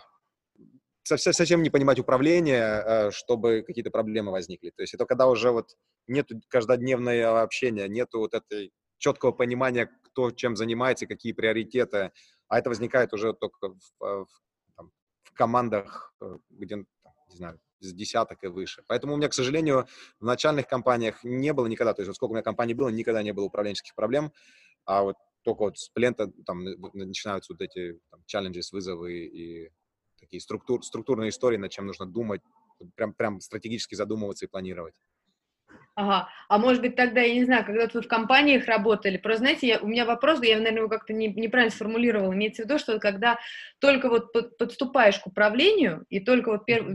совсем, 1.03 1.33
совсем 1.33 1.63
не 1.63 1.71
понимать 1.71 1.99
управление, 1.99 2.83
э, 2.85 3.11
чтобы 3.11 3.65
какие-то 3.67 3.91
проблемы 3.91 4.31
возникли. 4.31 4.71
То 4.71 4.83
есть 4.83 4.95
это 4.95 5.05
когда 5.05 5.27
уже 5.27 5.51
вот 5.51 5.71
нет 6.07 6.29
каждодневного 6.49 7.43
общения, 7.43 7.89
нету 7.89 8.21
вот 8.21 8.35
этой 8.35 8.73
четкого 8.99 9.33
понимания, 9.33 9.91
кто 10.19 10.33
чем 10.33 10.57
занимается, 10.57 11.07
какие 11.07 11.33
приоритеты, 11.33 12.11
а 12.49 12.59
это 12.59 12.71
возникает 12.71 13.13
уже 13.13 13.35
только 13.35 13.69
в, 13.69 13.79
в, 14.01 14.27
там, 14.77 14.91
в 15.23 15.33
командах, 15.33 16.13
э, 16.21 16.39
где, 16.51 16.77
не 16.77 17.37
знаю, 17.37 17.61
с 17.79 17.93
десяток 17.93 18.43
и 18.43 18.49
выше. 18.49 18.83
Поэтому 18.89 19.15
у 19.15 19.17
меня, 19.17 19.29
к 19.29 19.35
сожалению, 19.35 19.87
в 20.19 20.25
начальных 20.25 20.67
компаниях 20.67 21.23
не 21.23 21.53
было 21.53 21.67
никогда, 21.69 21.95
то 21.95 22.03
есть 22.03 22.13
сколько 22.17 22.33
у 22.33 22.35
меня 22.35 22.43
компаний 22.43 22.75
было, 22.75 22.89
никогда 22.89 23.23
не 23.23 23.33
было 23.33 23.45
управленческих 23.45 23.95
проблем, 23.95 24.33
а 24.85 25.05
вот 25.05 25.15
только 25.45 25.61
вот 25.61 25.79
с 25.79 25.89
плента 25.91 26.33
там 26.45 26.65
начинаются 26.95 27.53
вот 27.53 27.61
эти 27.61 28.01
там, 28.11 28.21
challenges, 28.27 28.73
вызовы 28.73 29.27
и 29.27 29.71
такие 30.19 30.41
структур, 30.41 30.85
структурные 30.85 31.31
истории, 31.31 31.59
над 31.59 31.71
чем 31.71 31.87
нужно 31.87 32.07
думать, 32.07 32.41
прям, 32.97 33.15
прям 33.15 33.41
стратегически 33.41 33.95
задумываться 33.95 34.47
и 34.47 34.49
планировать. 34.49 34.95
Ага. 35.99 36.29
А 36.49 36.59
может 36.59 36.81
быть, 36.81 36.95
тогда, 36.95 37.23
я 37.23 37.35
не 37.35 37.45
знаю, 37.45 37.65
когда 37.65 37.89
вы 37.93 38.03
в 38.03 38.07
компаниях 38.07 38.67
работали, 38.67 39.17
просто, 39.17 39.41
знаете, 39.41 39.67
я, 39.67 39.79
у 39.81 39.89
меня 39.89 40.05
вопрос, 40.05 40.41
я, 40.45 40.57
наверное, 40.57 40.79
его 40.83 40.89
как-то 40.89 41.13
не, 41.13 41.27
неправильно 41.27 41.75
сформулировала, 41.75 42.33
имеется 42.35 42.63
в 42.63 42.67
виду, 42.67 42.79
что 42.79 43.01
когда 43.01 43.37
только 43.81 44.09
вот 44.09 44.33
под, 44.33 44.57
подступаешь 44.59 45.19
к 45.19 45.27
управлению, 45.27 46.05
и 46.09 46.21
только 46.21 46.51
вот, 46.53 46.67
перв, 46.67 46.87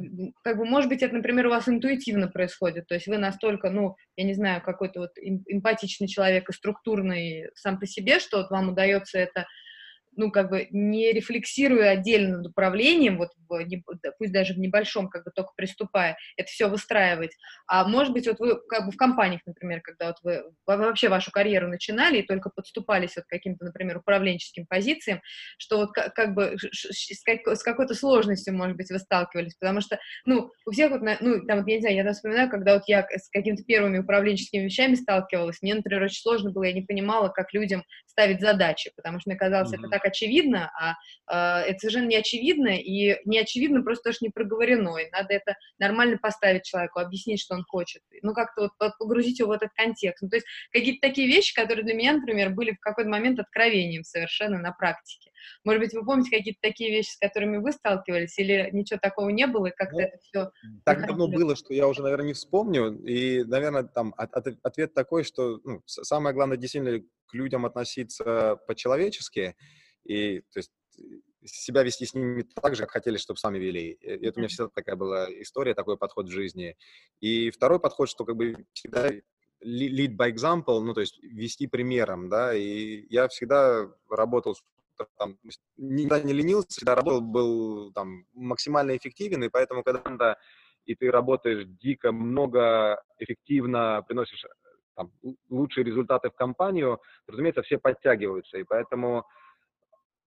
как 0.42 0.58
бы, 0.58 0.64
может 0.64 0.88
быть, 0.90 1.04
это, 1.04 1.16
например, 1.16 1.48
у 1.48 1.50
вас 1.50 1.68
интуитивно 1.68 2.30
происходит, 2.30 2.88
то 2.88 2.94
есть 2.96 3.08
вы 3.08 3.18
настолько, 3.18 3.70
ну, 3.70 3.98
я 4.16 4.24
не 4.24 4.36
знаю, 4.36 4.62
какой-то 4.62 5.02
вот 5.02 5.12
эмпатичный 5.18 6.08
человек 6.08 6.50
и 6.50 6.54
структурный 6.54 7.50
сам 7.56 7.80
по 7.82 7.86
себе, 7.86 8.20
что 8.20 8.38
вот 8.38 8.52
вам 8.52 8.70
удается 8.70 9.20
это 9.20 9.46
ну, 10.16 10.32
как 10.32 10.50
бы 10.50 10.68
не 10.72 11.12
рефлексируя 11.12 11.92
отдельно 11.92 12.38
над 12.38 12.48
управлением, 12.48 13.18
вот 13.18 13.30
в, 13.50 13.66
пусть 14.18 14.32
даже 14.32 14.54
в 14.54 14.60
небольшом, 14.60 15.10
как 15.10 15.24
бы 15.26 15.32
только 15.32 15.52
приступая, 15.56 16.18
это 16.38 16.50
все 16.50 16.68
выстраивать. 16.68 17.32
А 17.68 17.88
может 17.88 18.14
быть, 18.14 18.28
вот 18.28 18.40
вы 18.40 18.60
как 18.68 18.86
бы 18.86 18.92
в 18.92 18.98
компаниях, 18.98 19.42
например, 19.46 19.82
когда 19.82 20.08
вот 20.08 20.18
вы 20.24 20.44
вообще 20.66 21.10
вашу 21.10 21.32
карьеру 21.32 21.68
начинали 21.68 22.20
и 22.20 22.28
только 22.28 22.50
подступались 22.50 23.16
вот 23.16 23.26
к 23.26 23.30
каким-то, 23.30 23.66
например, 23.66 23.98
управленческим 23.98 24.66
позициям, 24.66 25.22
что 25.58 25.78
вот 25.78 25.92
как, 25.92 26.14
как 26.14 26.34
бы 26.34 26.56
с, 26.58 27.24
как, 27.24 27.48
с 27.48 27.64
какой-то 27.64 27.96
сложностью, 27.96 28.56
может 28.56 28.78
быть, 28.78 28.90
вы 28.90 29.00
сталкивались, 29.00 29.56
потому 29.56 29.82
что, 29.82 30.00
ну, 30.26 30.52
у 30.66 30.72
всех 30.72 30.92
вот, 30.92 31.02
ну, 31.02 31.46
там, 31.46 31.60
вот, 31.60 31.68
я 31.68 31.76
не 31.76 31.82
знаю, 31.82 31.96
я 31.96 32.04
там 32.04 32.14
вспоминаю, 32.14 32.50
когда 32.50 32.76
вот 32.76 32.84
я 32.88 33.06
с 33.10 33.30
какими-то 33.30 33.64
первыми 33.64 34.00
управленческими 34.00 34.64
вещами 34.64 34.96
сталкивалась, 34.96 35.62
мне, 35.62 35.76
например, 35.76 36.04
очень 36.04 36.22
сложно 36.22 36.52
было, 36.52 36.64
я 36.64 36.74
не 36.74 36.82
понимала, 36.82 37.30
как 37.30 37.54
людям 37.54 37.84
ставить 38.06 38.42
задачи, 38.42 38.92
потому 38.96 39.20
что 39.20 39.30
мне 39.30 39.38
казалось, 39.38 39.74
mm-hmm. 39.74 39.80
это 39.80 39.90
так 39.90 40.03
очевидно, 40.06 40.72
а 40.80 40.94
э, 41.64 41.70
это 41.70 41.80
совершенно 41.80 42.08
не 42.08 42.16
очевидно, 42.16 42.78
и 42.78 43.18
не 43.26 43.40
очевидно 43.40 43.82
просто 43.84 44.10
тоже 44.10 44.18
не 44.22 44.30
проговорено, 44.30 44.98
и 44.98 45.10
надо 45.12 45.34
это 45.34 45.56
нормально 45.80 46.18
поставить 46.18 46.64
человеку, 46.64 47.00
объяснить, 47.00 47.42
что 47.42 47.56
он 47.56 47.64
хочет, 47.64 48.02
ну, 48.22 48.34
как-то 48.34 48.70
вот 48.80 48.98
погрузить 48.98 49.40
его 49.40 49.50
в 49.50 49.52
этот 49.52 49.72
контекст. 49.76 50.22
Ну, 50.22 50.30
то 50.30 50.38
есть 50.38 50.48
какие-то 50.72 51.08
такие 51.08 51.28
вещи, 51.28 51.54
которые 51.54 51.84
для 51.84 51.94
меня, 51.94 52.14
например, 52.14 52.52
были 52.52 52.72
в 52.72 52.80
какой-то 52.80 53.10
момент 53.10 53.40
откровением 53.40 54.04
совершенно 54.04 54.58
на 54.60 54.72
практике. 54.72 55.32
Может 55.64 55.82
быть, 55.82 55.94
вы 55.94 56.06
помните 56.06 56.36
какие-то 56.36 56.60
такие 56.62 56.92
вещи, 56.92 57.12
с 57.12 57.18
которыми 57.18 57.58
вы 57.58 57.72
сталкивались, 57.72 58.38
или 58.40 58.70
ничего 58.72 59.00
такого 59.02 59.30
не 59.30 59.48
было, 59.48 59.68
и 59.68 59.72
как-то 59.76 59.96
ну, 59.96 60.02
это 60.02 60.18
все... 60.20 60.52
Так 60.86 61.08
давно 61.08 61.28
было, 61.28 61.56
что 61.56 61.74
я 61.74 61.88
уже, 61.88 62.02
наверное, 62.02 62.28
не 62.28 62.34
вспомню, 62.34 62.94
и, 63.06 63.44
наверное, 63.44 63.84
там 63.84 64.14
от, 64.18 64.34
от, 64.34 64.48
ответ 64.64 64.94
такой, 64.94 65.24
что 65.24 65.60
ну, 65.64 65.82
самое 65.86 66.36
главное 66.36 66.58
действительно 66.58 67.04
к 67.28 67.34
людям 67.34 67.66
относиться 67.66 68.58
по-человечески, 68.68 69.56
и, 70.04 70.42
то 70.52 70.60
есть, 70.60 70.72
себя 71.46 71.84
вести 71.84 72.06
с 72.06 72.14
ними 72.14 72.44
так 72.44 72.76
же, 72.76 72.84
как 72.84 72.92
хотели, 72.92 73.18
чтобы 73.18 73.40
сами 73.40 73.58
вели. 73.58 73.92
И 73.92 74.26
это 74.26 74.38
у 74.38 74.40
меня 74.40 74.48
всегда 74.48 74.70
такая 74.70 74.96
была 74.96 75.28
история, 75.42 75.74
такой 75.74 75.98
подход 75.98 76.28
в 76.28 76.32
жизни. 76.32 76.78
И 77.20 77.50
второй 77.52 77.80
подход, 77.80 78.10
что 78.10 78.26
как 78.26 78.36
бы 78.36 78.66
всегда 78.74 79.10
lead 79.64 80.16
by 80.18 80.32
example, 80.32 80.80
ну, 80.82 80.94
то 80.94 81.02
есть 81.02 81.22
вести 81.22 81.68
примером, 81.68 82.30
да, 82.30 82.54
и 82.54 83.06
я 83.10 83.28
всегда 83.28 83.90
работал 84.10 84.56
там, 85.18 85.38
никогда 85.78 86.22
не 86.22 86.34
ленился, 86.34 86.70
всегда 86.70 86.96
работал, 86.96 87.22
был 87.22 87.92
там 87.94 88.26
максимально 88.34 88.96
эффективен, 88.96 89.44
и 89.44 89.50
поэтому, 89.50 89.84
когда 89.84 90.38
и 90.86 90.96
ты 90.96 91.12
работаешь 91.12 91.66
дико 91.82 92.12
много, 92.12 93.02
эффективно, 93.18 94.04
приносишь 94.08 94.46
там, 94.96 95.12
лучшие 95.50 95.84
результаты 95.84 96.30
в 96.30 96.36
компанию, 96.36 97.00
разумеется, 97.28 97.62
все 97.64 97.78
подтягиваются, 97.78 98.58
и 98.58 98.64
поэтому 98.64 99.26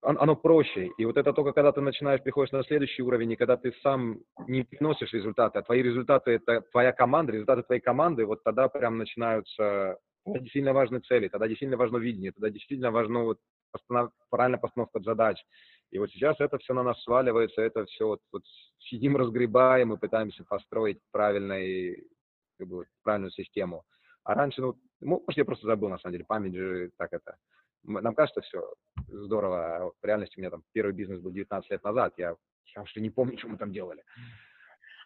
оно 0.01 0.35
проще. 0.35 0.91
И 0.97 1.05
вот 1.05 1.17
это 1.17 1.33
только 1.33 1.53
когда 1.53 1.71
ты 1.71 1.81
начинаешь, 1.81 2.21
приходишь 2.21 2.51
на 2.51 2.63
следующий 2.63 3.01
уровень, 3.01 3.31
и 3.31 3.35
когда 3.35 3.57
ты 3.57 3.73
сам 3.81 4.19
не 4.47 4.63
приносишь 4.63 5.13
результаты, 5.13 5.59
а 5.59 5.63
твои 5.63 5.81
результаты— 5.81 6.31
это 6.45 6.61
твоя 6.71 6.91
команда, 6.91 7.33
результаты 7.33 7.63
твоей 7.63 7.81
команды, 7.81 8.25
вот 8.25 8.43
тогда 8.43 8.67
прям 8.67 8.97
начинаются 8.97 9.97
действительно 10.25 10.73
важны 10.73 10.99
цели, 10.99 11.29
тогда 11.29 11.47
действительно 11.47 11.77
важно 11.77 11.97
видение, 11.97 12.31
тогда 12.31 12.49
действительно 12.49 12.91
важно 12.91 13.23
вот 13.23 13.39
постанов... 13.77 14.11
правильная 14.29 14.59
постановка 14.59 14.99
задач. 14.99 15.41
И 15.91 15.99
вот 15.99 16.09
сейчас 16.11 16.39
это 16.39 16.57
все 16.57 16.73
на 16.73 16.83
нас 16.83 17.01
сваливается, 17.03 17.61
это 17.61 17.85
все 17.85 18.07
вот, 18.07 18.19
вот 18.31 18.43
сидим, 18.79 19.15
разгребаем 19.15 19.93
и 19.93 19.97
пытаемся 19.97 20.43
построить 20.43 20.99
правильный, 21.11 22.03
как 22.57 22.67
бы, 22.67 22.85
правильную 23.03 23.31
систему. 23.31 23.83
А 24.23 24.33
раньше, 24.33 24.61
ну, 24.61 24.77
может, 24.99 25.37
я 25.37 25.45
просто 25.45 25.65
забыл, 25.65 25.89
на 25.89 25.99
самом 25.99 26.13
деле, 26.13 26.25
память 26.25 26.55
же 26.55 26.91
так 26.97 27.13
это 27.13 27.37
нам 27.87 28.15
кажется, 28.15 28.41
все 28.41 28.73
здорово, 29.07 29.77
а 29.77 29.91
в 30.01 30.05
реальности 30.05 30.37
у 30.37 30.41
меня 30.41 30.49
там 30.49 30.63
первый 30.73 30.93
бизнес 30.93 31.19
был 31.19 31.31
19 31.31 31.69
лет 31.71 31.83
назад, 31.83 32.13
я, 32.17 32.35
я 32.75 32.81
уже 32.81 32.99
не 32.99 33.09
помню, 33.09 33.37
что 33.37 33.47
мы 33.47 33.57
там 33.57 33.71
делали. 33.71 34.03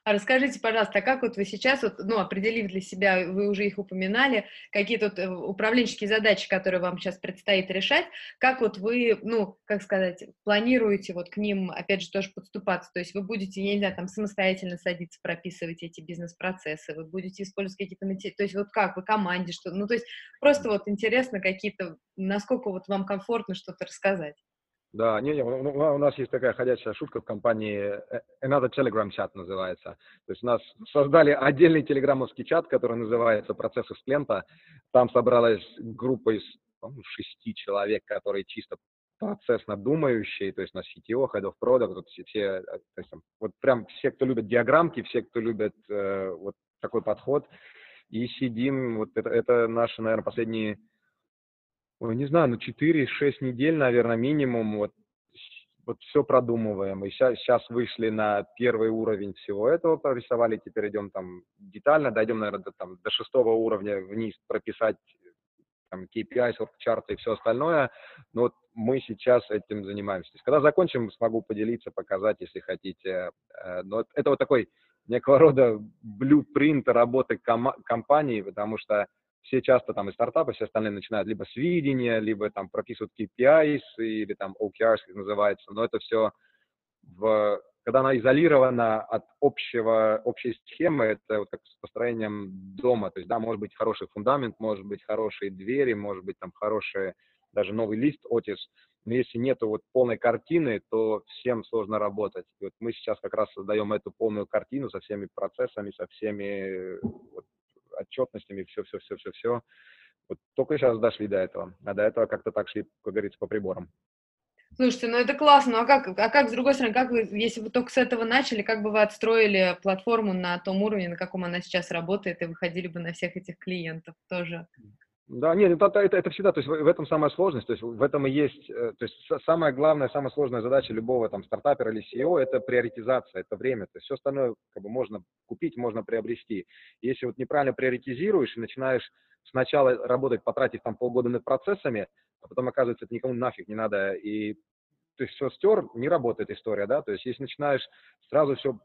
А 0.04 0.14
расскажите, 0.14 0.60
пожалуйста, 0.60 0.98
а 1.00 1.02
как 1.04 1.22
вот 1.22 1.38
вы 1.38 1.46
сейчас, 1.46 1.84
вот, 1.84 2.00
ну, 2.00 2.18
определив 2.18 2.72
для 2.72 2.82
себя, 2.82 3.24
вы 3.28 3.48
уже 3.48 3.68
их 3.68 3.78
упоминали, 3.78 4.46
какие 4.72 4.98
тут 4.98 5.20
э, 5.20 5.30
управленческие 5.30 6.08
задачи, 6.08 6.50
которые 6.50 6.82
вам 6.82 6.98
сейчас 6.98 7.20
предстоит 7.20 7.70
решать, 7.70 8.06
как 8.40 8.62
вот 8.62 8.80
вы, 8.80 9.20
ну, 9.22 9.60
как 9.66 9.84
сказать, 9.84 10.24
планируете 10.44 11.14
вот 11.14 11.30
к 11.30 11.38
ним, 11.38 11.70
опять 11.70 12.02
же, 12.02 12.10
тоже 12.10 12.32
подступаться, 12.34 12.90
то 12.92 13.00
есть 13.00 13.14
вы 13.14 13.22
будете, 13.22 13.62
я 13.62 13.74
не 13.74 13.80
знаю, 13.80 13.96
там, 13.96 14.08
самостоятельно 14.08 14.78
садиться, 14.78 15.20
прописывать 15.22 15.84
эти 15.84 16.02
бизнес-процессы, 16.02 16.96
вы 16.96 17.06
будете 17.06 17.44
использовать 17.44 17.78
какие-то 17.78 18.08
то 18.36 18.44
есть 18.44 18.56
вот 18.56 18.70
как, 18.72 18.98
вы 18.98 19.04
команде, 19.04 19.54
что, 19.54 19.70
ну, 19.70 19.86
то 19.86 19.94
есть 19.94 20.08
просто 20.40 20.68
вот 20.70 20.88
интересно 20.88 21.40
какие-то, 21.40 21.98
насколько 22.18 22.72
вот 22.72 22.88
вам 22.88 23.06
комфортно 23.06 23.54
что-то 23.54 23.86
рассказать. 23.86 24.36
Да, 24.94 25.22
не, 25.22 25.34
не, 25.34 25.42
у 25.42 25.98
нас 25.98 26.18
есть 26.18 26.32
такая 26.32 26.52
ходячая 26.52 26.94
шутка 26.94 27.22
в 27.22 27.24
компании, 27.26 27.80
э, 27.80 28.22
Another 28.44 28.70
Telegram 28.70 29.10
Chat 29.10 29.30
называется. 29.36 29.98
То 30.26 30.34
есть 30.34 30.44
у 30.44 30.48
нас 30.48 30.62
создали 30.92 31.32
отдельный 31.32 31.82
телеграммовский 31.82 32.44
чат, 32.44 32.68
который 32.68 32.98
называется 32.98 33.54
«Процессы 33.54 33.96
с 33.96 34.04
клиента». 34.04 34.44
Там 34.92 35.10
собралась 35.12 35.64
группа 35.80 36.32
из 36.32 36.44
шести 37.04 37.56
человек, 37.56 38.04
которые 38.06 38.44
чисто 38.44 38.76
процессно 39.18 39.78
думающие, 39.78 40.52
то 40.52 40.62
есть 40.62 40.74
на 40.74 40.80
CTO, 40.80 41.30
Head 41.34 41.44
of 41.44 41.54
Product, 41.64 41.94
вот 41.94 42.08
все, 42.10 42.24
все 42.26 42.40
э, 42.40 42.62
то 42.64 42.82
есть, 42.98 43.12
вот 43.40 43.52
прям 43.62 43.86
все, 43.86 44.12
кто 44.12 44.26
любит 44.26 44.48
диаграммки, 44.48 45.04
все, 45.04 45.22
кто 45.22 45.40
любит 45.40 45.76
э, 45.90 46.32
вот 46.32 46.56
такой 46.82 47.02
подход, 47.02 47.46
и 48.10 48.28
сидим, 48.28 48.98
вот 48.98 49.10
это, 49.16 49.30
это 49.30 49.68
наши, 49.68 50.02
наверное, 50.02 50.26
последние 50.26 50.80
ой, 52.02 52.16
не 52.16 52.26
знаю, 52.26 52.50
ну 52.50 52.58
4-6 52.58 53.36
недель, 53.42 53.76
наверное, 53.76 54.18
минимум, 54.18 54.78
вот, 54.78 54.92
вот 55.86 56.00
все 56.02 56.24
продумываем. 56.24 57.06
И 57.06 57.12
сейчас, 57.12 57.38
сейчас 57.38 57.70
вышли 57.70 58.10
на 58.10 58.44
первый 58.58 58.90
уровень 58.90 59.34
всего 59.36 59.70
этого, 59.70 59.98
прорисовали, 59.98 60.60
теперь 60.64 60.90
идем 60.90 61.12
там 61.12 61.44
детально, 61.60 62.12
дойдем, 62.12 62.40
наверное, 62.40 62.64
до, 62.64 62.72
там, 62.72 62.98
до 63.04 63.10
шестого 63.12 63.52
уровня 63.52 64.02
вниз, 64.02 64.34
прописать 64.48 64.98
там, 65.92 66.06
KPI, 66.06 66.54
чарты 66.80 67.14
и 67.14 67.18
все 67.18 67.34
остальное. 67.34 67.92
Но 68.34 68.42
вот 68.42 68.54
мы 68.74 69.00
сейчас 69.02 69.44
этим 69.52 69.86
занимаемся. 69.86 70.32
То 70.32 70.36
есть, 70.38 70.44
когда 70.44 70.60
закончим, 70.60 71.12
смогу 71.12 71.44
поделиться, 71.44 71.92
показать, 71.92 72.38
если 72.40 72.62
хотите. 72.62 73.30
Э, 73.64 73.84
но 73.84 74.06
это 74.16 74.32
вот 74.32 74.40
такой 74.40 74.70
некого 75.08 75.38
рода 75.38 75.78
блюпринт 76.02 76.88
работы 76.88 77.38
ком- 77.38 77.76
компании, 77.86 78.42
потому 78.42 78.80
что 78.80 79.06
все 79.44 79.62
часто 79.62 79.94
там 79.94 80.10
и 80.10 80.14
стартапы, 80.14 80.54
все 80.54 80.66
остальные 80.66 80.92
начинают 80.92 81.28
либо 81.28 81.44
с 81.46 81.56
видения, 81.56 82.20
либо 82.20 82.50
там 82.50 82.70
прописывают 82.70 83.12
KPIs 83.20 83.82
или 83.98 84.34
там 84.34 84.56
OKRs, 84.60 85.00
как 85.06 85.16
называется, 85.16 85.72
но 85.74 85.84
это 85.84 86.00
все 86.00 86.32
в, 87.18 87.62
когда 87.84 88.02
она 88.02 88.18
изолирована 88.18 89.02
от 89.02 89.24
общего, 89.42 90.22
общей 90.24 90.54
схемы, 90.66 91.06
это 91.06 91.40
вот 91.40 91.50
как 91.50 91.62
с 91.64 91.76
построением 91.82 92.76
дома, 92.76 93.10
то 93.12 93.20
есть, 93.20 93.28
да, 93.28 93.40
может 93.40 93.60
быть 93.60 93.76
хороший 93.76 94.08
фундамент, 94.14 94.56
может 94.60 94.86
быть 94.86 95.04
хорошие 95.04 95.52
двери, 95.52 95.94
может 95.94 96.24
быть 96.24 96.38
там 96.40 96.52
хороший 96.54 97.14
даже 97.54 97.74
новый 97.74 97.98
лист 97.98 98.24
Otis, 98.32 98.58
но 99.06 99.14
если 99.14 99.38
нету 99.38 99.68
вот 99.68 99.82
полной 99.92 100.18
картины, 100.18 100.82
то 100.90 101.24
всем 101.28 101.64
сложно 101.64 102.00
работать. 102.00 102.46
И 102.60 102.66
вот 102.66 102.74
мы 102.80 102.94
сейчас 102.94 103.20
как 103.20 103.34
раз 103.34 103.52
создаем 103.52 103.92
эту 103.94 104.12
полную 104.12 104.46
картину 104.46 104.90
со 104.90 105.00
всеми 105.00 105.28
процессами, 105.34 105.92
со 105.92 106.08
всеми 106.08 107.00
вот, 107.34 107.46
отчетностями, 107.94 108.64
все-все-все-все-все. 108.64 109.62
Вот 110.30 110.38
только 110.56 110.78
сейчас 110.78 111.00
дошли 111.00 111.28
до 111.28 111.38
этого, 111.38 111.76
а 111.86 111.94
до 111.94 112.04
этого 112.04 112.26
как-то 112.26 112.52
так 112.52 112.70
шли, 112.70 112.86
как 113.04 113.14
говорится, 113.14 113.40
по 113.40 113.48
приборам. 113.48 113.92
Слушайте, 114.76 115.10
ну 115.10 115.18
это 115.18 115.34
классно, 115.34 115.82
а 115.82 115.86
как, 115.86 116.08
а 116.18 116.30
как, 116.30 116.48
с 116.48 116.54
другой 116.54 116.74
стороны, 116.74 116.94
как 116.94 117.12
вы, 117.12 117.28
если 117.32 117.60
вы 117.60 117.70
только 117.70 117.92
с 117.92 117.98
этого 117.98 118.24
начали, 118.24 118.62
как 118.62 118.82
бы 118.82 118.92
вы 118.92 119.02
отстроили 119.02 119.78
платформу 119.82 120.34
на 120.34 120.58
том 120.60 120.82
уровне, 120.82 121.10
на 121.10 121.18
каком 121.18 121.44
она 121.44 121.60
сейчас 121.60 121.92
работает, 121.92 122.42
и 122.42 122.46
выходили 122.46 122.88
бы 122.88 123.02
на 123.02 123.12
всех 123.12 123.36
этих 123.36 123.58
клиентов 123.58 124.16
тоже? 124.30 124.68
Да, 125.34 125.56
нет, 125.56 125.72
это, 125.72 126.00
это, 126.02 126.18
это 126.18 126.30
всегда, 126.30 126.52
то 126.52 126.60
есть 126.60 126.68
в, 126.68 126.88
этом 126.88 127.08
самая 127.08 127.30
сложность, 127.30 127.66
то 127.66 127.72
есть 127.72 127.82
в 127.82 128.04
этом 128.04 128.28
и 128.28 128.30
есть, 128.30 128.70
э, 128.70 128.92
то 129.00 129.06
есть 129.06 129.16
самая 129.46 129.72
главная, 129.72 130.10
самая 130.10 130.30
сложная 130.32 130.60
задача 130.60 130.92
любого 130.92 131.30
там 131.30 131.46
стартапера 131.46 131.90
или 131.90 132.04
CEO– 132.04 132.38
это 132.42 132.60
приоритизация, 132.60 133.40
это 133.40 133.56
время, 133.56 133.86
то 133.86 133.92
есть 133.96 134.06
все 134.06 134.16
остальное 134.16 134.56
как 134.74 134.84
бы 134.84 134.90
можно 134.90 135.24
купить, 135.46 135.78
можно 135.78 136.04
приобрести. 136.04 136.68
Если 137.02 137.26
вот 137.26 137.38
неправильно 137.38 137.72
приоритизируешь 137.72 138.58
и 138.58 138.60
начинаешь 138.60 139.10
сначала 139.44 140.06
работать, 140.06 140.44
потратив 140.44 140.82
там 140.82 140.98
полгода 140.98 141.30
над 141.30 141.46
процессами, 141.46 142.08
а 142.42 142.50
потом 142.50 142.68
оказывается, 142.68 143.06
это 143.06 143.14
никому 143.14 143.34
нафиг 143.34 143.70
не 143.70 143.76
надо, 143.76 144.12
и 144.12 144.56
то 145.16 145.24
есть 145.24 145.36
все 145.36 145.50
стер, 145.52 145.86
не 145.96 146.10
работает 146.10 146.50
история, 146.50 146.88
да, 146.88 147.04
то 147.04 147.14
есть 147.14 147.26
если 147.26 147.44
начинаешь 147.44 147.88
сразу 148.28 148.56
все 148.56 148.78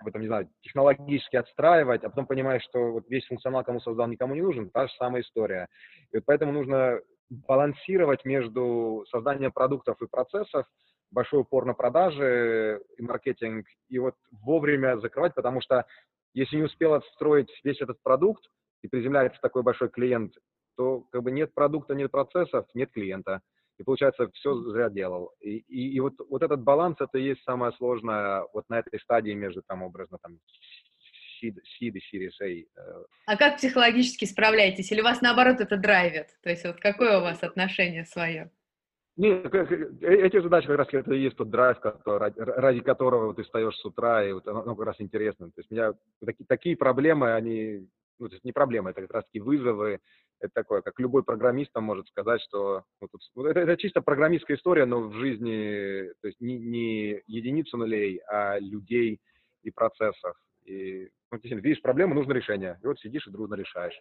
в 0.00 0.06
этом, 0.06 0.20
не 0.20 0.26
знаю, 0.26 0.48
технологически 0.62 1.36
отстраивать, 1.36 2.04
а 2.04 2.10
потом 2.10 2.26
понимаешь, 2.26 2.62
что 2.62 2.92
вот 2.92 3.08
весь 3.08 3.26
функционал, 3.26 3.64
кому 3.64 3.80
создал, 3.80 4.06
никому 4.06 4.34
не 4.34 4.42
нужен, 4.42 4.70
та 4.70 4.86
же 4.86 4.92
самая 4.94 5.22
история. 5.22 5.68
И 6.12 6.16
вот 6.16 6.24
поэтому 6.26 6.52
нужно 6.52 7.00
балансировать 7.30 8.24
между 8.24 9.04
созданием 9.10 9.52
продуктов 9.52 10.00
и 10.02 10.06
процессов, 10.06 10.66
большой 11.10 11.40
упор 11.40 11.64
на 11.64 11.74
продажи 11.74 12.82
и 12.98 13.02
маркетинг, 13.02 13.66
и 13.88 13.98
вот 13.98 14.14
вовремя 14.30 14.98
закрывать, 14.98 15.34
потому 15.34 15.60
что 15.60 15.86
если 16.34 16.56
не 16.56 16.64
успел 16.64 16.94
отстроить 16.94 17.50
весь 17.62 17.80
этот 17.80 18.02
продукт, 18.02 18.44
и 18.82 18.88
приземляется 18.88 19.40
такой 19.40 19.62
большой 19.62 19.88
клиент, 19.88 20.34
то 20.76 21.06
как 21.10 21.22
бы 21.22 21.30
нет 21.30 21.54
продукта, 21.54 21.94
нет 21.94 22.10
процессов, 22.10 22.66
нет 22.74 22.90
клиента 22.92 23.40
и, 23.78 23.82
получается, 23.82 24.28
все 24.34 24.54
зря 24.70 24.88
делал. 24.88 25.32
И, 25.40 25.58
и, 25.58 25.94
и 25.94 26.00
вот, 26.00 26.14
вот 26.30 26.42
этот 26.42 26.62
баланс, 26.62 26.96
это 27.00 27.18
и 27.18 27.24
есть 27.24 27.42
самое 27.42 27.72
сложное 27.72 28.44
вот 28.52 28.64
на 28.68 28.78
этой 28.78 29.00
стадии 29.00 29.32
между, 29.32 29.62
там, 29.66 29.82
образно, 29.82 30.18
там, 30.22 30.38
seed, 31.42 31.56
seed 31.80 31.92
и 31.92 32.16
Series 32.16 32.40
A. 32.40 32.80
Э. 32.80 33.04
А 33.26 33.36
как 33.36 33.56
психологически 33.56 34.24
справляетесь? 34.24 34.90
Или 34.92 35.00
вас, 35.00 35.20
наоборот, 35.20 35.60
это 35.60 35.76
драйвит? 35.76 36.28
То 36.42 36.50
есть 36.50 36.64
вот 36.64 36.76
какое 36.76 37.18
у 37.18 37.22
вас 37.22 37.42
отношение 37.42 38.04
свое? 38.04 38.50
Нет, 39.16 39.54
э, 39.54 39.90
эти 40.00 40.40
задачи 40.40 40.66
как 40.66 40.78
раз 40.78 40.88
это 40.90 41.12
и 41.14 41.22
есть 41.22 41.36
тот 41.36 41.50
драйв, 41.50 41.78
который, 41.80 42.32
ради 42.36 42.80
которого 42.80 43.34
ты 43.34 43.44
встаешь 43.44 43.76
с 43.76 43.84
утра, 43.84 44.24
и 44.24 44.32
вот 44.32 44.46
оно, 44.48 44.62
оно 44.62 44.74
как 44.74 44.86
раз 44.86 44.96
интересно. 44.98 45.46
То 45.46 45.60
есть 45.60 45.70
у 45.70 45.74
меня 45.74 45.92
такие, 46.24 46.46
такие 46.46 46.76
проблемы, 46.76 47.32
они, 47.32 47.88
ну, 48.18 48.28
то 48.28 48.34
есть 48.34 48.44
не 48.44 48.52
проблемы, 48.52 48.90
это 48.90 49.02
как 49.02 49.12
раз 49.12 49.24
таки 49.26 49.38
вызовы, 49.38 50.00
это 50.40 50.52
такое, 50.54 50.82
как 50.82 50.98
любой 50.98 51.22
программист 51.22 51.72
там 51.72 51.84
может 51.84 52.06
сказать, 52.08 52.40
что 52.42 52.84
ну, 53.00 53.08
тут, 53.08 53.46
это, 53.46 53.60
это 53.60 53.76
чисто 53.76 54.00
программистская 54.00 54.56
история, 54.56 54.84
но 54.84 55.00
в 55.00 55.14
жизни, 55.14 56.10
то 56.20 56.28
есть 56.28 56.40
не, 56.40 56.58
не 56.58 57.22
единицу 57.26 57.76
нулей, 57.76 58.20
а 58.28 58.58
людей 58.58 59.20
и 59.62 59.70
процессов. 59.70 60.36
И 60.64 61.08
ну, 61.30 61.38
действительно, 61.38 61.60
видишь 61.60 61.82
проблему, 61.82 62.14
нужно 62.14 62.32
решение. 62.32 62.78
И 62.82 62.86
вот 62.86 62.98
сидишь 63.00 63.26
и 63.26 63.30
трудно 63.30 63.54
решаешь. 63.54 63.98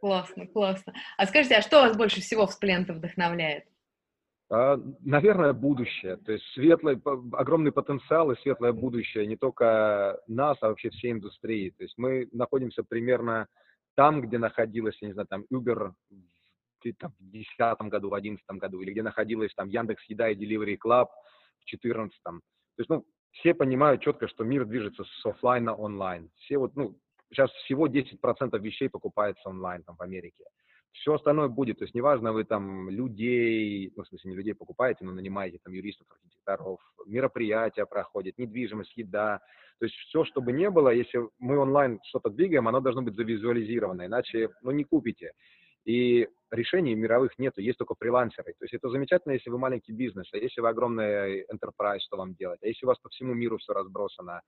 Классно, 0.00 0.46
классно. 0.46 0.92
А 1.16 1.26
скажите, 1.26 1.56
а 1.56 1.62
что 1.62 1.80
вас 1.80 1.96
больше 1.96 2.20
всего 2.20 2.46
в 2.46 2.52
Сплента 2.52 2.92
вдохновляет? 2.92 3.64
А, 4.48 4.78
наверное, 5.04 5.52
будущее. 5.52 6.16
То 6.18 6.32
есть 6.32 6.44
светлый, 6.54 7.00
огромный 7.32 7.72
потенциал 7.72 8.30
и 8.30 8.40
светлое 8.42 8.72
будущее 8.72 9.26
не 9.26 9.36
только 9.36 10.20
нас, 10.28 10.56
а 10.60 10.68
вообще 10.68 10.90
всей 10.90 11.12
индустрии. 11.12 11.70
То 11.70 11.82
есть 11.82 11.94
мы 11.96 12.28
находимся 12.32 12.84
примерно 12.84 13.48
там, 13.96 14.20
где 14.20 14.38
находилась, 14.38 14.96
я 15.00 15.08
не 15.08 15.14
знаю, 15.14 15.26
там 15.26 15.44
Uber 15.52 15.92
в 16.10 16.82
2010 16.82 17.58
году, 17.88 18.08
в 18.08 18.12
2011 18.12 18.46
году, 18.60 18.80
или 18.80 18.92
где 18.92 19.02
находилась 19.02 19.52
там 19.54 19.68
Яндекс 19.68 20.04
Еда 20.04 20.28
и 20.28 20.36
Delivery 20.36 20.76
Club 20.76 21.08
в 21.60 21.66
2014. 21.70 22.22
То 22.22 22.32
есть, 22.78 22.90
ну, 22.90 23.04
все 23.32 23.54
понимают 23.54 24.02
четко, 24.02 24.28
что 24.28 24.44
мир 24.44 24.64
движется 24.64 25.04
с 25.04 25.26
офлайна 25.26 25.74
онлайн. 25.74 26.30
Все 26.36 26.58
вот, 26.58 26.76
ну, 26.76 26.96
сейчас 27.30 27.50
всего 27.64 27.88
10% 27.88 28.58
вещей 28.60 28.88
покупается 28.88 29.48
онлайн 29.48 29.82
там 29.82 29.96
в 29.96 30.02
Америке. 30.02 30.44
Все 31.00 31.14
остальное 31.14 31.48
будет, 31.48 31.78
то 31.78 31.84
есть 31.84 31.94
неважно, 31.94 32.32
вы 32.32 32.44
там 32.44 32.90
людей, 32.90 33.92
ну, 33.96 34.02
в 34.02 34.08
смысле, 34.08 34.30
не 34.30 34.36
людей 34.36 34.54
покупаете, 34.54 35.04
но 35.04 35.12
нанимаете 35.12 35.58
там 35.62 35.72
юристов, 35.72 36.06
архитекторов, 36.10 36.80
мероприятия 37.06 37.86
проходят, 37.86 38.38
недвижимость, 38.38 38.96
еда, 38.96 39.40
то 39.78 39.84
есть 39.84 39.94
все, 39.94 40.24
что 40.24 40.40
бы 40.40 40.52
не 40.52 40.70
было, 40.70 40.88
если 40.88 41.20
мы 41.38 41.58
онлайн 41.58 42.00
что-то 42.04 42.30
двигаем, 42.30 42.66
оно 42.66 42.80
должно 42.80 43.02
быть 43.02 43.14
завизуализировано, 43.14 44.06
иначе, 44.06 44.50
ну, 44.62 44.70
не 44.70 44.84
купите. 44.84 45.32
И 45.84 46.28
решений 46.50 46.94
мировых 46.94 47.38
нету, 47.38 47.60
есть 47.60 47.78
только 47.78 47.94
фрилансеры. 47.94 48.54
То 48.58 48.64
есть 48.64 48.74
это 48.74 48.88
замечательно, 48.88 49.32
если 49.32 49.50
вы 49.50 49.58
маленький 49.58 49.92
бизнес, 49.92 50.28
а 50.32 50.38
если 50.38 50.60
вы 50.60 50.68
огромный 50.68 51.44
enterprise, 51.44 52.00
что 52.00 52.16
вам 52.16 52.34
делать, 52.34 52.60
а 52.62 52.66
если 52.66 52.86
у 52.86 52.88
вас 52.88 52.98
по 52.98 53.08
всему 53.10 53.34
миру 53.34 53.58
все 53.58 53.72
разбросано. 53.72 54.40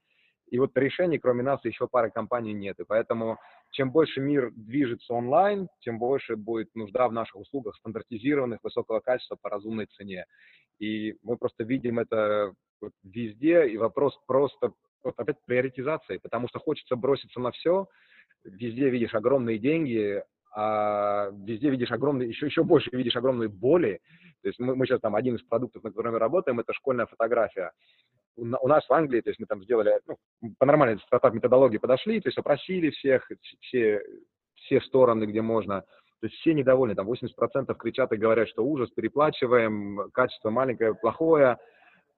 И 0.50 0.58
вот 0.58 0.76
решений, 0.76 1.18
кроме 1.18 1.42
нас, 1.42 1.64
еще 1.64 1.88
пары 1.88 2.10
компаний 2.10 2.52
нет. 2.52 2.78
И 2.80 2.84
поэтому 2.84 3.38
чем 3.70 3.90
больше 3.90 4.20
мир 4.20 4.50
движется 4.54 5.12
онлайн, 5.12 5.68
тем 5.80 5.98
больше 5.98 6.36
будет 6.36 6.74
нужда 6.74 7.08
в 7.08 7.12
наших 7.12 7.36
услугах 7.36 7.76
стандартизированных, 7.76 8.60
высокого 8.62 9.00
качества 9.00 9.36
по 9.40 9.50
разумной 9.50 9.86
цене. 9.86 10.24
И 10.78 11.16
мы 11.22 11.36
просто 11.36 11.64
видим 11.64 11.98
это 11.98 12.52
везде, 13.02 13.68
и 13.68 13.76
вопрос 13.76 14.18
просто 14.26 14.72
вот 15.02 15.14
опять 15.18 15.36
приоритизации, 15.44 16.18
потому 16.18 16.48
что 16.48 16.58
хочется 16.58 16.96
броситься 16.96 17.40
на 17.40 17.50
все, 17.50 17.86
везде 18.44 18.88
видишь 18.90 19.14
огромные 19.14 19.58
деньги, 19.58 20.22
а 20.54 21.30
везде 21.30 21.70
видишь 21.70 21.90
огромные, 21.90 22.28
еще, 22.28 22.46
еще 22.46 22.64
больше 22.64 22.90
видишь 22.92 23.16
огромные 23.16 23.48
боли. 23.48 24.00
То 24.42 24.48
есть 24.48 24.58
мы, 24.58 24.74
мы 24.74 24.86
сейчас 24.86 25.00
там, 25.00 25.14
один 25.14 25.36
из 25.36 25.42
продуктов, 25.42 25.82
над 25.82 25.92
которым 25.92 26.14
мы 26.14 26.18
работаем, 26.18 26.58
это 26.60 26.72
школьная 26.72 27.06
фотография. 27.06 27.72
У, 28.38 28.68
нас 28.68 28.86
в 28.88 28.92
Англии, 28.92 29.20
то 29.20 29.30
есть 29.30 29.40
мы 29.40 29.46
там 29.46 29.62
сделали, 29.64 30.00
ну, 30.06 30.16
по 30.58 30.66
нормальной 30.66 31.00
стартап-методологии 31.00 31.78
подошли, 31.78 32.20
то 32.20 32.28
есть 32.28 32.38
опросили 32.38 32.90
всех, 32.90 33.28
все, 33.60 34.00
все 34.54 34.80
стороны, 34.82 35.24
где 35.24 35.42
можно. 35.42 35.80
То 36.20 36.26
есть 36.26 36.36
все 36.36 36.54
недовольны, 36.54 36.94
там 36.94 37.10
80% 37.10 37.74
кричат 37.76 38.12
и 38.12 38.16
говорят, 38.16 38.48
что 38.48 38.64
ужас, 38.64 38.90
переплачиваем, 38.90 40.10
качество 40.12 40.50
маленькое, 40.50 40.94
плохое, 40.94 41.58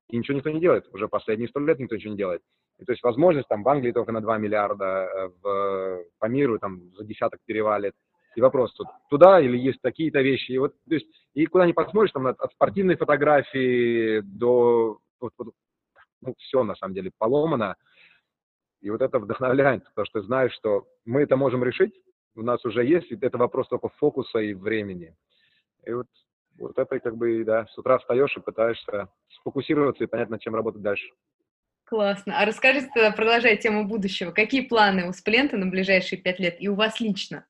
и 0.08 0.18
ничего 0.18 0.36
никто 0.36 0.50
не 0.50 0.60
делает. 0.60 0.86
Уже 0.92 1.08
последние 1.08 1.48
сто 1.48 1.60
лет 1.60 1.78
никто 1.78 1.96
ничего 1.96 2.12
не 2.12 2.18
делает. 2.18 2.42
И, 2.78 2.84
то 2.84 2.92
есть 2.92 3.02
возможность 3.02 3.48
там 3.48 3.62
в 3.62 3.68
Англии 3.68 3.92
только 3.92 4.12
на 4.12 4.20
2 4.20 4.38
миллиарда, 4.38 4.84
э, 4.84 5.28
в, 5.42 6.04
по 6.18 6.26
миру 6.26 6.58
там 6.58 6.92
за 6.96 7.04
десяток 7.04 7.40
перевалит. 7.46 7.94
И 8.36 8.40
вопрос 8.40 8.72
тут, 8.74 8.86
туда 9.10 9.40
или 9.40 9.58
есть 9.58 9.80
такие-то 9.82 10.20
вещи. 10.20 10.52
И 10.52 10.58
вот, 10.58 10.72
то 10.88 10.94
есть, 10.94 11.06
и 11.34 11.46
куда 11.46 11.66
ни 11.66 11.72
посмотришь, 11.72 12.12
там 12.12 12.26
от, 12.26 12.40
от 12.40 12.52
спортивной 12.52 12.96
фотографии 12.96 14.20
до, 14.20 14.98
вот, 15.20 15.32
вот, 15.36 15.48
ну, 16.20 16.34
все 16.38 16.62
на 16.62 16.74
самом 16.76 16.94
деле 16.94 17.10
поломано. 17.16 17.76
И 18.80 18.90
вот 18.90 19.02
это 19.02 19.18
вдохновляет, 19.18 19.84
потому 19.84 20.06
что 20.06 20.22
знаешь, 20.22 20.52
что 20.52 20.86
мы 21.04 21.22
это 21.22 21.36
можем 21.36 21.62
решить, 21.64 21.94
у 22.34 22.42
нас 22.42 22.64
уже 22.64 22.84
есть, 22.84 23.10
это 23.12 23.36
вопрос 23.36 23.68
только 23.68 23.88
фокуса 23.88 24.38
и 24.38 24.54
времени. 24.54 25.14
И 25.84 25.92
вот, 25.92 26.06
вот 26.58 26.78
это 26.78 26.98
как 27.00 27.16
бы, 27.16 27.44
да, 27.44 27.66
с 27.66 27.76
утра 27.76 27.98
встаешь 27.98 28.36
и 28.36 28.40
пытаешься 28.40 29.08
сфокусироваться 29.40 30.04
и 30.04 30.06
понять, 30.06 30.30
над 30.30 30.40
чем 30.40 30.54
работать 30.54 30.82
дальше. 30.82 31.10
Классно. 31.84 32.38
А 32.38 32.44
расскажите 32.44 33.12
продолжая 33.16 33.56
тему 33.56 33.84
будущего, 33.84 34.30
какие 34.30 34.60
планы 34.60 35.08
у 35.08 35.12
Сплента 35.12 35.56
на 35.56 35.66
ближайшие 35.66 36.20
пять 36.20 36.38
лет 36.38 36.56
и 36.60 36.68
у 36.68 36.76
вас 36.76 37.00
лично? 37.00 37.46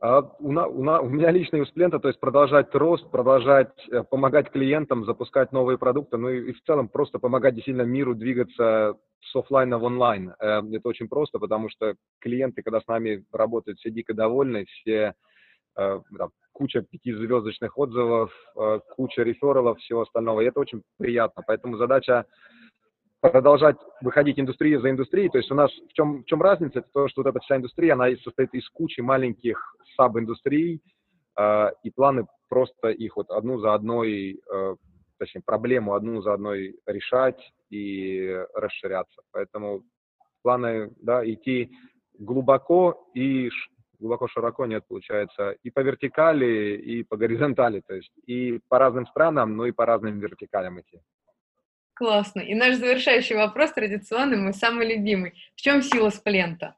А 0.00 0.20
у, 0.38 0.52
на, 0.52 0.66
у, 0.68 0.84
на, 0.84 1.00
у 1.00 1.08
меня 1.08 1.30
лично 1.32 1.56
и 1.56 1.60
у 1.60 1.66
Сплента, 1.66 1.98
то 1.98 2.06
есть 2.06 2.20
продолжать 2.20 2.72
рост, 2.72 3.10
продолжать 3.10 3.72
э, 3.90 4.04
помогать 4.04 4.50
клиентам, 4.50 5.04
запускать 5.04 5.50
новые 5.50 5.76
продукты, 5.76 6.16
ну 6.18 6.28
и, 6.28 6.50
и 6.50 6.52
в 6.52 6.62
целом 6.62 6.88
просто 6.88 7.18
помогать 7.18 7.54
действительно 7.54 7.82
миру 7.82 8.14
двигаться 8.14 8.94
с 9.20 9.36
офлайна 9.36 9.78
в 9.78 9.82
онлайн. 9.82 10.34
Э, 10.38 10.62
это 10.72 10.88
очень 10.88 11.08
просто, 11.08 11.40
потому 11.40 11.68
что 11.68 11.96
клиенты, 12.20 12.62
когда 12.62 12.80
с 12.80 12.86
нами 12.86 13.24
работают, 13.32 13.80
все 13.80 13.90
дико 13.90 14.14
довольны, 14.14 14.66
все 14.66 15.14
э, 15.76 16.00
там, 16.16 16.30
куча 16.52 16.82
пятизвездочных 16.82 17.76
отзывов, 17.76 18.30
э, 18.56 18.80
куча 18.94 19.24
рефералов, 19.24 19.78
всего 19.80 20.02
остального, 20.02 20.42
и 20.42 20.46
это 20.46 20.60
очень 20.60 20.82
приятно. 20.98 21.42
Поэтому 21.44 21.76
задача 21.76 22.24
продолжать 23.20 23.76
выходить 24.00 24.38
индустрия 24.38 24.80
за 24.80 24.90
индустрией. 24.90 25.28
То 25.28 25.38
есть 25.38 25.50
у 25.50 25.54
нас 25.54 25.70
в 25.72 25.92
чем, 25.92 26.22
в 26.22 26.24
чем 26.26 26.42
разница? 26.42 26.80
Это 26.80 26.88
то, 26.92 27.08
что 27.08 27.22
вот 27.22 27.30
эта 27.30 27.40
вся 27.40 27.56
индустрия, 27.56 27.94
она 27.94 28.06
состоит 28.22 28.54
из 28.54 28.68
кучи 28.70 29.00
маленьких 29.00 29.58
саб-индустрий, 29.96 30.80
э, 31.38 31.70
и 31.82 31.90
планы 31.90 32.26
просто 32.48 32.90
их 32.90 33.16
вот 33.16 33.30
одну 33.30 33.58
за 33.58 33.74
одной, 33.74 34.40
э, 34.52 34.76
точнее, 35.18 35.42
проблему 35.44 35.94
одну 35.94 36.22
за 36.22 36.34
одной 36.34 36.76
решать 36.86 37.40
и 37.70 38.44
расширяться. 38.54 39.22
Поэтому 39.32 39.82
планы, 40.42 40.92
да, 41.02 41.28
идти 41.28 41.70
глубоко 42.18 43.08
и 43.14 43.50
глубоко 43.98 44.28
широко 44.28 44.66
нет, 44.66 44.84
получается, 44.88 45.56
и 45.62 45.70
по 45.70 45.80
вертикали, 45.80 46.76
и 46.76 47.02
по 47.02 47.16
горизонтали, 47.16 47.80
то 47.80 47.94
есть 47.94 48.12
и 48.26 48.60
по 48.68 48.78
разным 48.78 49.06
странам, 49.06 49.56
но 49.56 49.66
и 49.66 49.72
по 49.72 49.86
разным 49.86 50.20
вертикалям 50.20 50.80
идти. 50.80 51.00
Классно. 51.98 52.42
И 52.42 52.54
наш 52.54 52.76
завершающий 52.76 53.34
вопрос 53.34 53.72
традиционный, 53.72 54.36
мой 54.36 54.54
самый 54.54 54.86
любимый. 54.86 55.34
В 55.56 55.60
чем 55.60 55.82
сила 55.82 56.10
сплента? 56.10 56.76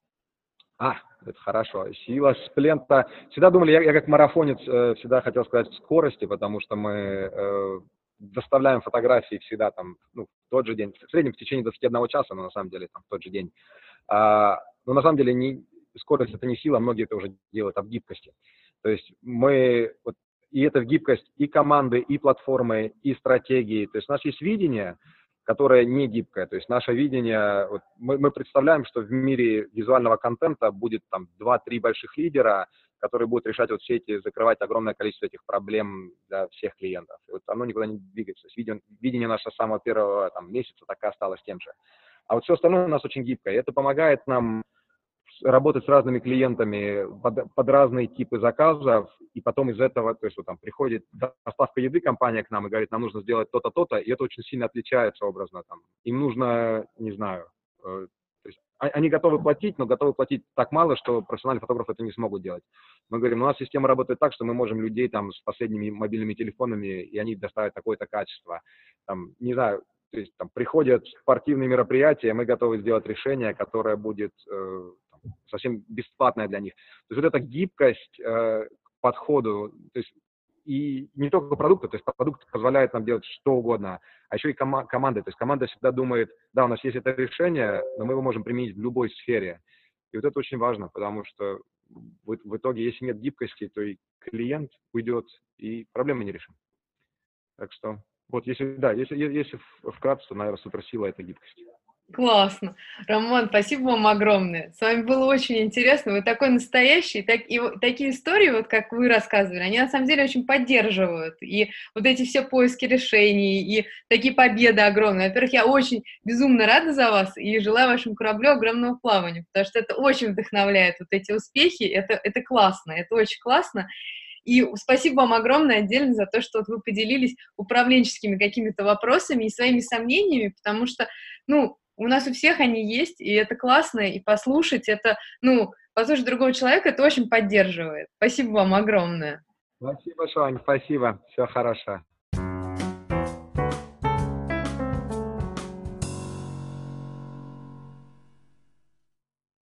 А, 0.79 0.97
это 1.27 1.39
хорошо. 1.39 1.93
Сила 2.07 2.35
сплента. 2.47 3.07
Всегда 3.31 3.51
думали, 3.51 3.73
я, 3.73 3.83
я 3.83 3.93
как 3.93 4.09
марафонец 4.09 4.59
э, 4.67 4.95
всегда 4.95 5.21
хотел 5.21 5.45
сказать 5.45 5.71
скорости, 5.75 6.25
потому 6.25 6.61
что 6.61 6.75
мы 6.75 6.91
э, 6.91 7.81
доставляем 8.19 8.81
фотографии 8.81 9.37
всегда 9.45 9.71
там, 9.71 9.97
ну, 10.15 10.25
в 10.25 10.51
тот 10.51 10.67
же 10.67 10.75
день, 10.75 10.95
в 10.95 11.11
среднем 11.11 11.35
в 11.35 11.37
течение 11.37 11.65
21 11.65 12.09
часа, 12.09 12.35
но 12.35 12.45
на 12.45 12.51
самом 12.51 12.71
деле 12.71 12.89
там 12.91 13.03
в 13.03 13.11
тот 13.11 13.23
же 13.23 13.29
день. 13.29 13.53
А, 14.09 14.59
но 14.87 14.95
на 14.95 15.03
самом 15.03 15.19
деле 15.19 15.35
не, 15.35 15.63
скорость 15.99 16.33
это 16.33 16.47
не 16.47 16.57
сила, 16.57 16.79
многие 16.79 17.05
это 17.05 17.17
уже 17.17 17.35
делают, 17.53 17.77
в 17.77 17.87
гибкости. 17.91 18.33
То 18.83 18.89
есть 18.89 19.13
мы, 19.21 19.93
вот, 20.03 20.15
и 20.51 20.63
это 20.63 20.81
в 20.81 20.85
гибкость 20.85 21.31
и 21.37 21.47
команды, 21.47 22.01
и 22.01 22.19
платформы, 22.19 22.93
и 23.03 23.15
стратегии. 23.15 23.87
То 23.87 23.99
есть 23.99 24.09
у 24.09 24.13
нас 24.13 24.25
есть 24.25 24.41
видение, 24.41 24.99
которое 25.45 25.85
не 25.85 26.07
гибкое. 26.07 26.47
То 26.47 26.57
есть 26.57 26.69
наше 26.69 26.93
видение, 26.93 27.67
вот 27.69 27.83
мы, 27.97 28.19
мы 28.19 28.31
представляем, 28.31 28.85
что 28.85 29.01
в 29.01 29.11
мире 29.11 29.69
визуального 29.73 30.17
контента 30.17 30.71
будет 30.71 31.03
там 31.11 31.29
2-3 31.41 31.81
больших 31.81 32.17
лидера, 32.17 32.69
которые 32.99 33.29
будут 33.29 33.47
решать 33.47 33.71
вот 33.71 33.81
все 33.81 33.97
эти, 33.97 34.21
закрывать 34.21 34.61
огромное 34.61 34.95
количество 34.95 35.27
этих 35.27 35.45
проблем 35.47 36.13
для 36.29 36.47
всех 36.49 36.77
клиентов. 36.77 37.19
И 37.29 37.33
вот 37.33 37.43
оно 37.47 37.65
никуда 37.65 37.87
не 37.87 37.99
двигается. 37.99 38.43
То 38.43 38.47
есть 38.49 38.57
видение, 38.59 38.83
видение 39.01 39.29
наше 39.29 39.51
с 39.51 39.57
самого 39.57 39.81
первого 39.81 40.31
там, 40.31 40.53
месяца 40.53 40.85
так 40.87 41.03
и 41.03 41.07
осталось 41.07 41.43
тем 41.45 41.59
же. 41.61 41.71
А 42.27 42.35
вот 42.35 42.45
все 42.45 42.55
остальное 42.55 42.85
у 42.85 42.89
нас 42.89 43.05
очень 43.05 43.25
гибкое. 43.25 43.55
И 43.55 43.57
это 43.57 43.73
помогает 43.73 44.27
нам 44.27 44.63
работать 45.43 45.85
с 45.85 45.89
разными 45.89 46.19
клиентами 46.19 47.07
под, 47.23 47.55
под 47.55 47.69
разные 47.69 48.07
типы 48.07 48.39
заказов, 48.41 49.11
и 49.35 49.41
потом 49.41 49.71
из 49.71 49.81
этого, 49.81 50.15
то 50.15 50.27
есть 50.27 50.37
вот 50.37 50.47
там 50.47 50.59
приходит 50.59 51.05
доставка 51.13 51.81
еды, 51.81 52.01
компания 52.01 52.43
к 52.43 52.51
нам 52.51 52.67
и 52.67 52.71
говорит, 52.71 52.91
нам 52.91 53.03
нужно 53.03 53.23
сделать 53.23 53.51
то-то, 53.51 53.71
то-то, 53.71 53.97
и 53.97 54.11
это 54.11 54.25
очень 54.25 54.43
сильно 54.43 54.67
отличается 54.67 55.25
образно 55.25 55.63
там. 55.69 55.81
Им 56.05 56.21
нужно, 56.21 56.87
не 56.99 57.13
знаю, 57.13 57.47
э, 57.85 58.07
то 58.43 58.49
есть 58.49 58.59
а, 58.79 58.87
они 58.89 59.09
готовы 59.09 59.41
платить, 59.41 59.79
но 59.79 59.87
готовы 59.87 60.15
платить 60.15 60.45
так 60.55 60.73
мало, 60.73 60.97
что 60.97 61.23
профессиональные 61.23 61.61
фотографы 61.61 61.93
это 61.93 62.03
не 62.03 62.13
смогут 62.13 62.43
делать. 62.43 62.63
Мы 63.11 63.19
говорим, 63.19 63.43
у 63.43 63.47
нас 63.47 63.57
система 63.59 63.89
работает 63.89 64.19
так, 64.19 64.33
что 64.33 64.45
мы 64.45 64.55
можем 64.55 64.81
людей 64.81 65.09
там 65.09 65.33
с 65.33 65.41
последними 65.43 65.91
мобильными 65.91 66.35
телефонами, 66.35 67.03
и 67.03 67.19
они 67.19 67.37
доставят 67.37 67.75
такое-то 67.75 68.07
качество. 68.07 68.61
Там, 69.07 69.35
не 69.39 69.55
знаю, 69.55 69.83
то 70.13 70.19
есть 70.19 70.33
там 70.39 70.49
приходят 70.53 71.07
спортивные 71.23 71.69
мероприятия, 71.69 72.33
мы 72.33 72.45
готовы 72.45 72.79
сделать 72.79 73.07
решение, 73.07 73.55
которое 73.55 73.97
будет 73.97 74.33
э, 74.51 74.91
совсем 75.49 75.85
бесплатное 75.89 76.49
для 76.49 76.61
них. 76.61 76.75
То 76.75 77.15
есть 77.15 77.23
вот 77.23 77.29
эта 77.35 77.39
гибкость 77.39 78.21
э, 78.21 78.67
к 78.67 79.01
подходу, 79.01 79.71
то 79.93 79.99
есть 79.99 80.13
и 80.65 81.09
не 81.15 81.31
только 81.31 81.57
продукты, 81.57 81.89
то 81.89 81.97
есть 81.97 82.05
продукт 82.05 82.49
позволяет 82.51 82.93
нам 82.93 83.05
делать 83.05 83.25
что 83.25 83.55
угодно, 83.55 84.01
а 84.29 84.37
еще 84.37 84.51
и 84.51 84.55
кома- 84.55 84.87
команда. 84.87 85.23
То 85.23 85.29
есть 85.29 85.39
команда 85.39 85.67
всегда 85.67 85.91
думает, 85.91 86.31
да, 86.53 86.65
у 86.65 86.69
нас 86.69 86.83
есть 86.85 86.97
это 86.97 87.13
решение, 87.13 87.83
но 87.99 88.05
мы 88.05 88.13
его 88.13 88.23
можем 88.23 88.45
применить 88.45 88.77
в 88.77 88.81
любой 88.81 89.11
сфере. 89.11 89.61
И 90.13 90.17
вот 90.17 90.25
это 90.25 90.39
очень 90.39 90.59
важно, 90.59 90.89
потому 90.89 91.25
что 91.25 91.61
в, 91.89 92.37
в 92.45 92.57
итоге, 92.57 92.85
если 92.85 93.07
нет 93.07 93.19
гибкости, 93.19 93.69
то 93.69 93.81
и 93.81 93.97
клиент 94.21 94.71
уйдет, 94.93 95.27
и 95.57 95.87
проблемы 95.93 96.25
не 96.25 96.33
решим. 96.33 96.55
Так 97.57 97.73
что, 97.73 97.99
вот, 98.29 98.47
если, 98.47 98.77
да, 98.77 98.93
если, 98.93 99.17
если 99.17 99.59
вкратце, 99.83 100.29
то, 100.29 100.35
наверное, 100.35 100.59
суперсила– 100.59 101.07
это 101.07 101.23
гибкость. 101.23 101.61
Классно. 102.13 102.75
Роман, 103.07 103.49
спасибо 103.49 103.83
вам 103.91 104.07
огромное. 104.07 104.73
С 104.77 104.81
вами 104.81 105.03
было 105.03 105.27
очень 105.27 105.59
интересно. 105.59 106.13
Вы 106.13 106.23
такой 106.23 106.49
настоящий. 106.49 107.23
Так, 107.23 107.43
и 107.47 107.61
такие 107.81 108.11
истории, 108.11 108.51
вот 108.51 108.67
как 108.67 108.91
вы 108.93 109.09
рассказывали, 109.09 109.61
они 109.61 109.79
на 109.79 109.89
самом 109.89 110.07
деле 110.07 110.25
очень 110.25 110.45
поддерживают. 110.45 111.37
И 111.41 111.71
вот 111.95 112.07
эти 112.07 112.25
все 112.25 112.43
поиски 112.43 112.85
решений, 112.85 113.63
и 113.63 113.87
такие 114.09 114.35
победы 114.35 114.81
огромные. 114.81 115.29
Во-первых, 115.29 115.53
я 115.53 115.65
очень 115.67 116.03
безумно 116.25 116.67
рада 116.67 116.93
за 116.93 117.11
вас 117.11 117.37
и 117.37 117.61
желаю 117.61 117.89
вашему 117.89 118.17
кораблю 118.17 118.51
огромного 118.51 118.97
плавания, 118.97 119.45
потому 119.53 119.67
что 119.69 119.79
это 119.79 119.95
очень 119.95 120.33
вдохновляет. 120.33 120.97
Вот 120.99 121.09
эти 121.13 121.31
успехи, 121.31 121.85
это, 121.85 122.19
это 122.23 122.43
классно, 122.43 122.93
это 122.93 123.15
очень 123.15 123.41
классно. 123.41 123.89
И 124.45 124.67
спасибо 124.75 125.17
вам 125.17 125.35
огромное 125.35 125.79
отдельно 125.79 126.15
за 126.15 126.27
то, 126.27 126.41
что 126.41 126.61
вот 126.61 126.69
вы 126.69 126.81
поделились 126.81 127.37
управленческими 127.57 128.39
какими-то 128.39 128.85
вопросами 128.85 129.45
и 129.45 129.51
своими 129.51 129.81
сомнениями, 129.81 130.55
потому 130.57 130.87
что, 130.87 131.09
ну, 131.47 131.77
у 132.01 132.09
нас 132.09 132.27
у 132.27 132.33
всех 132.33 132.61
они 132.61 132.83
есть, 132.91 133.21
и 133.21 133.31
это 133.33 133.55
классно, 133.55 134.01
и 134.01 134.21
послушать 134.21 134.89
это, 134.89 135.19
ну, 135.43 135.73
послушать 135.93 136.25
другого 136.25 136.55
человека, 136.55 136.89
это 136.89 137.05
очень 137.05 137.29
поддерживает. 137.29 138.09
Спасибо 138.17 138.53
вам 138.53 138.75
огромное. 138.75 139.43
Спасибо, 139.77 140.27
Шань, 140.29 140.59
спасибо. 140.63 141.21
Все 141.31 141.47
хорошо. 141.47 142.03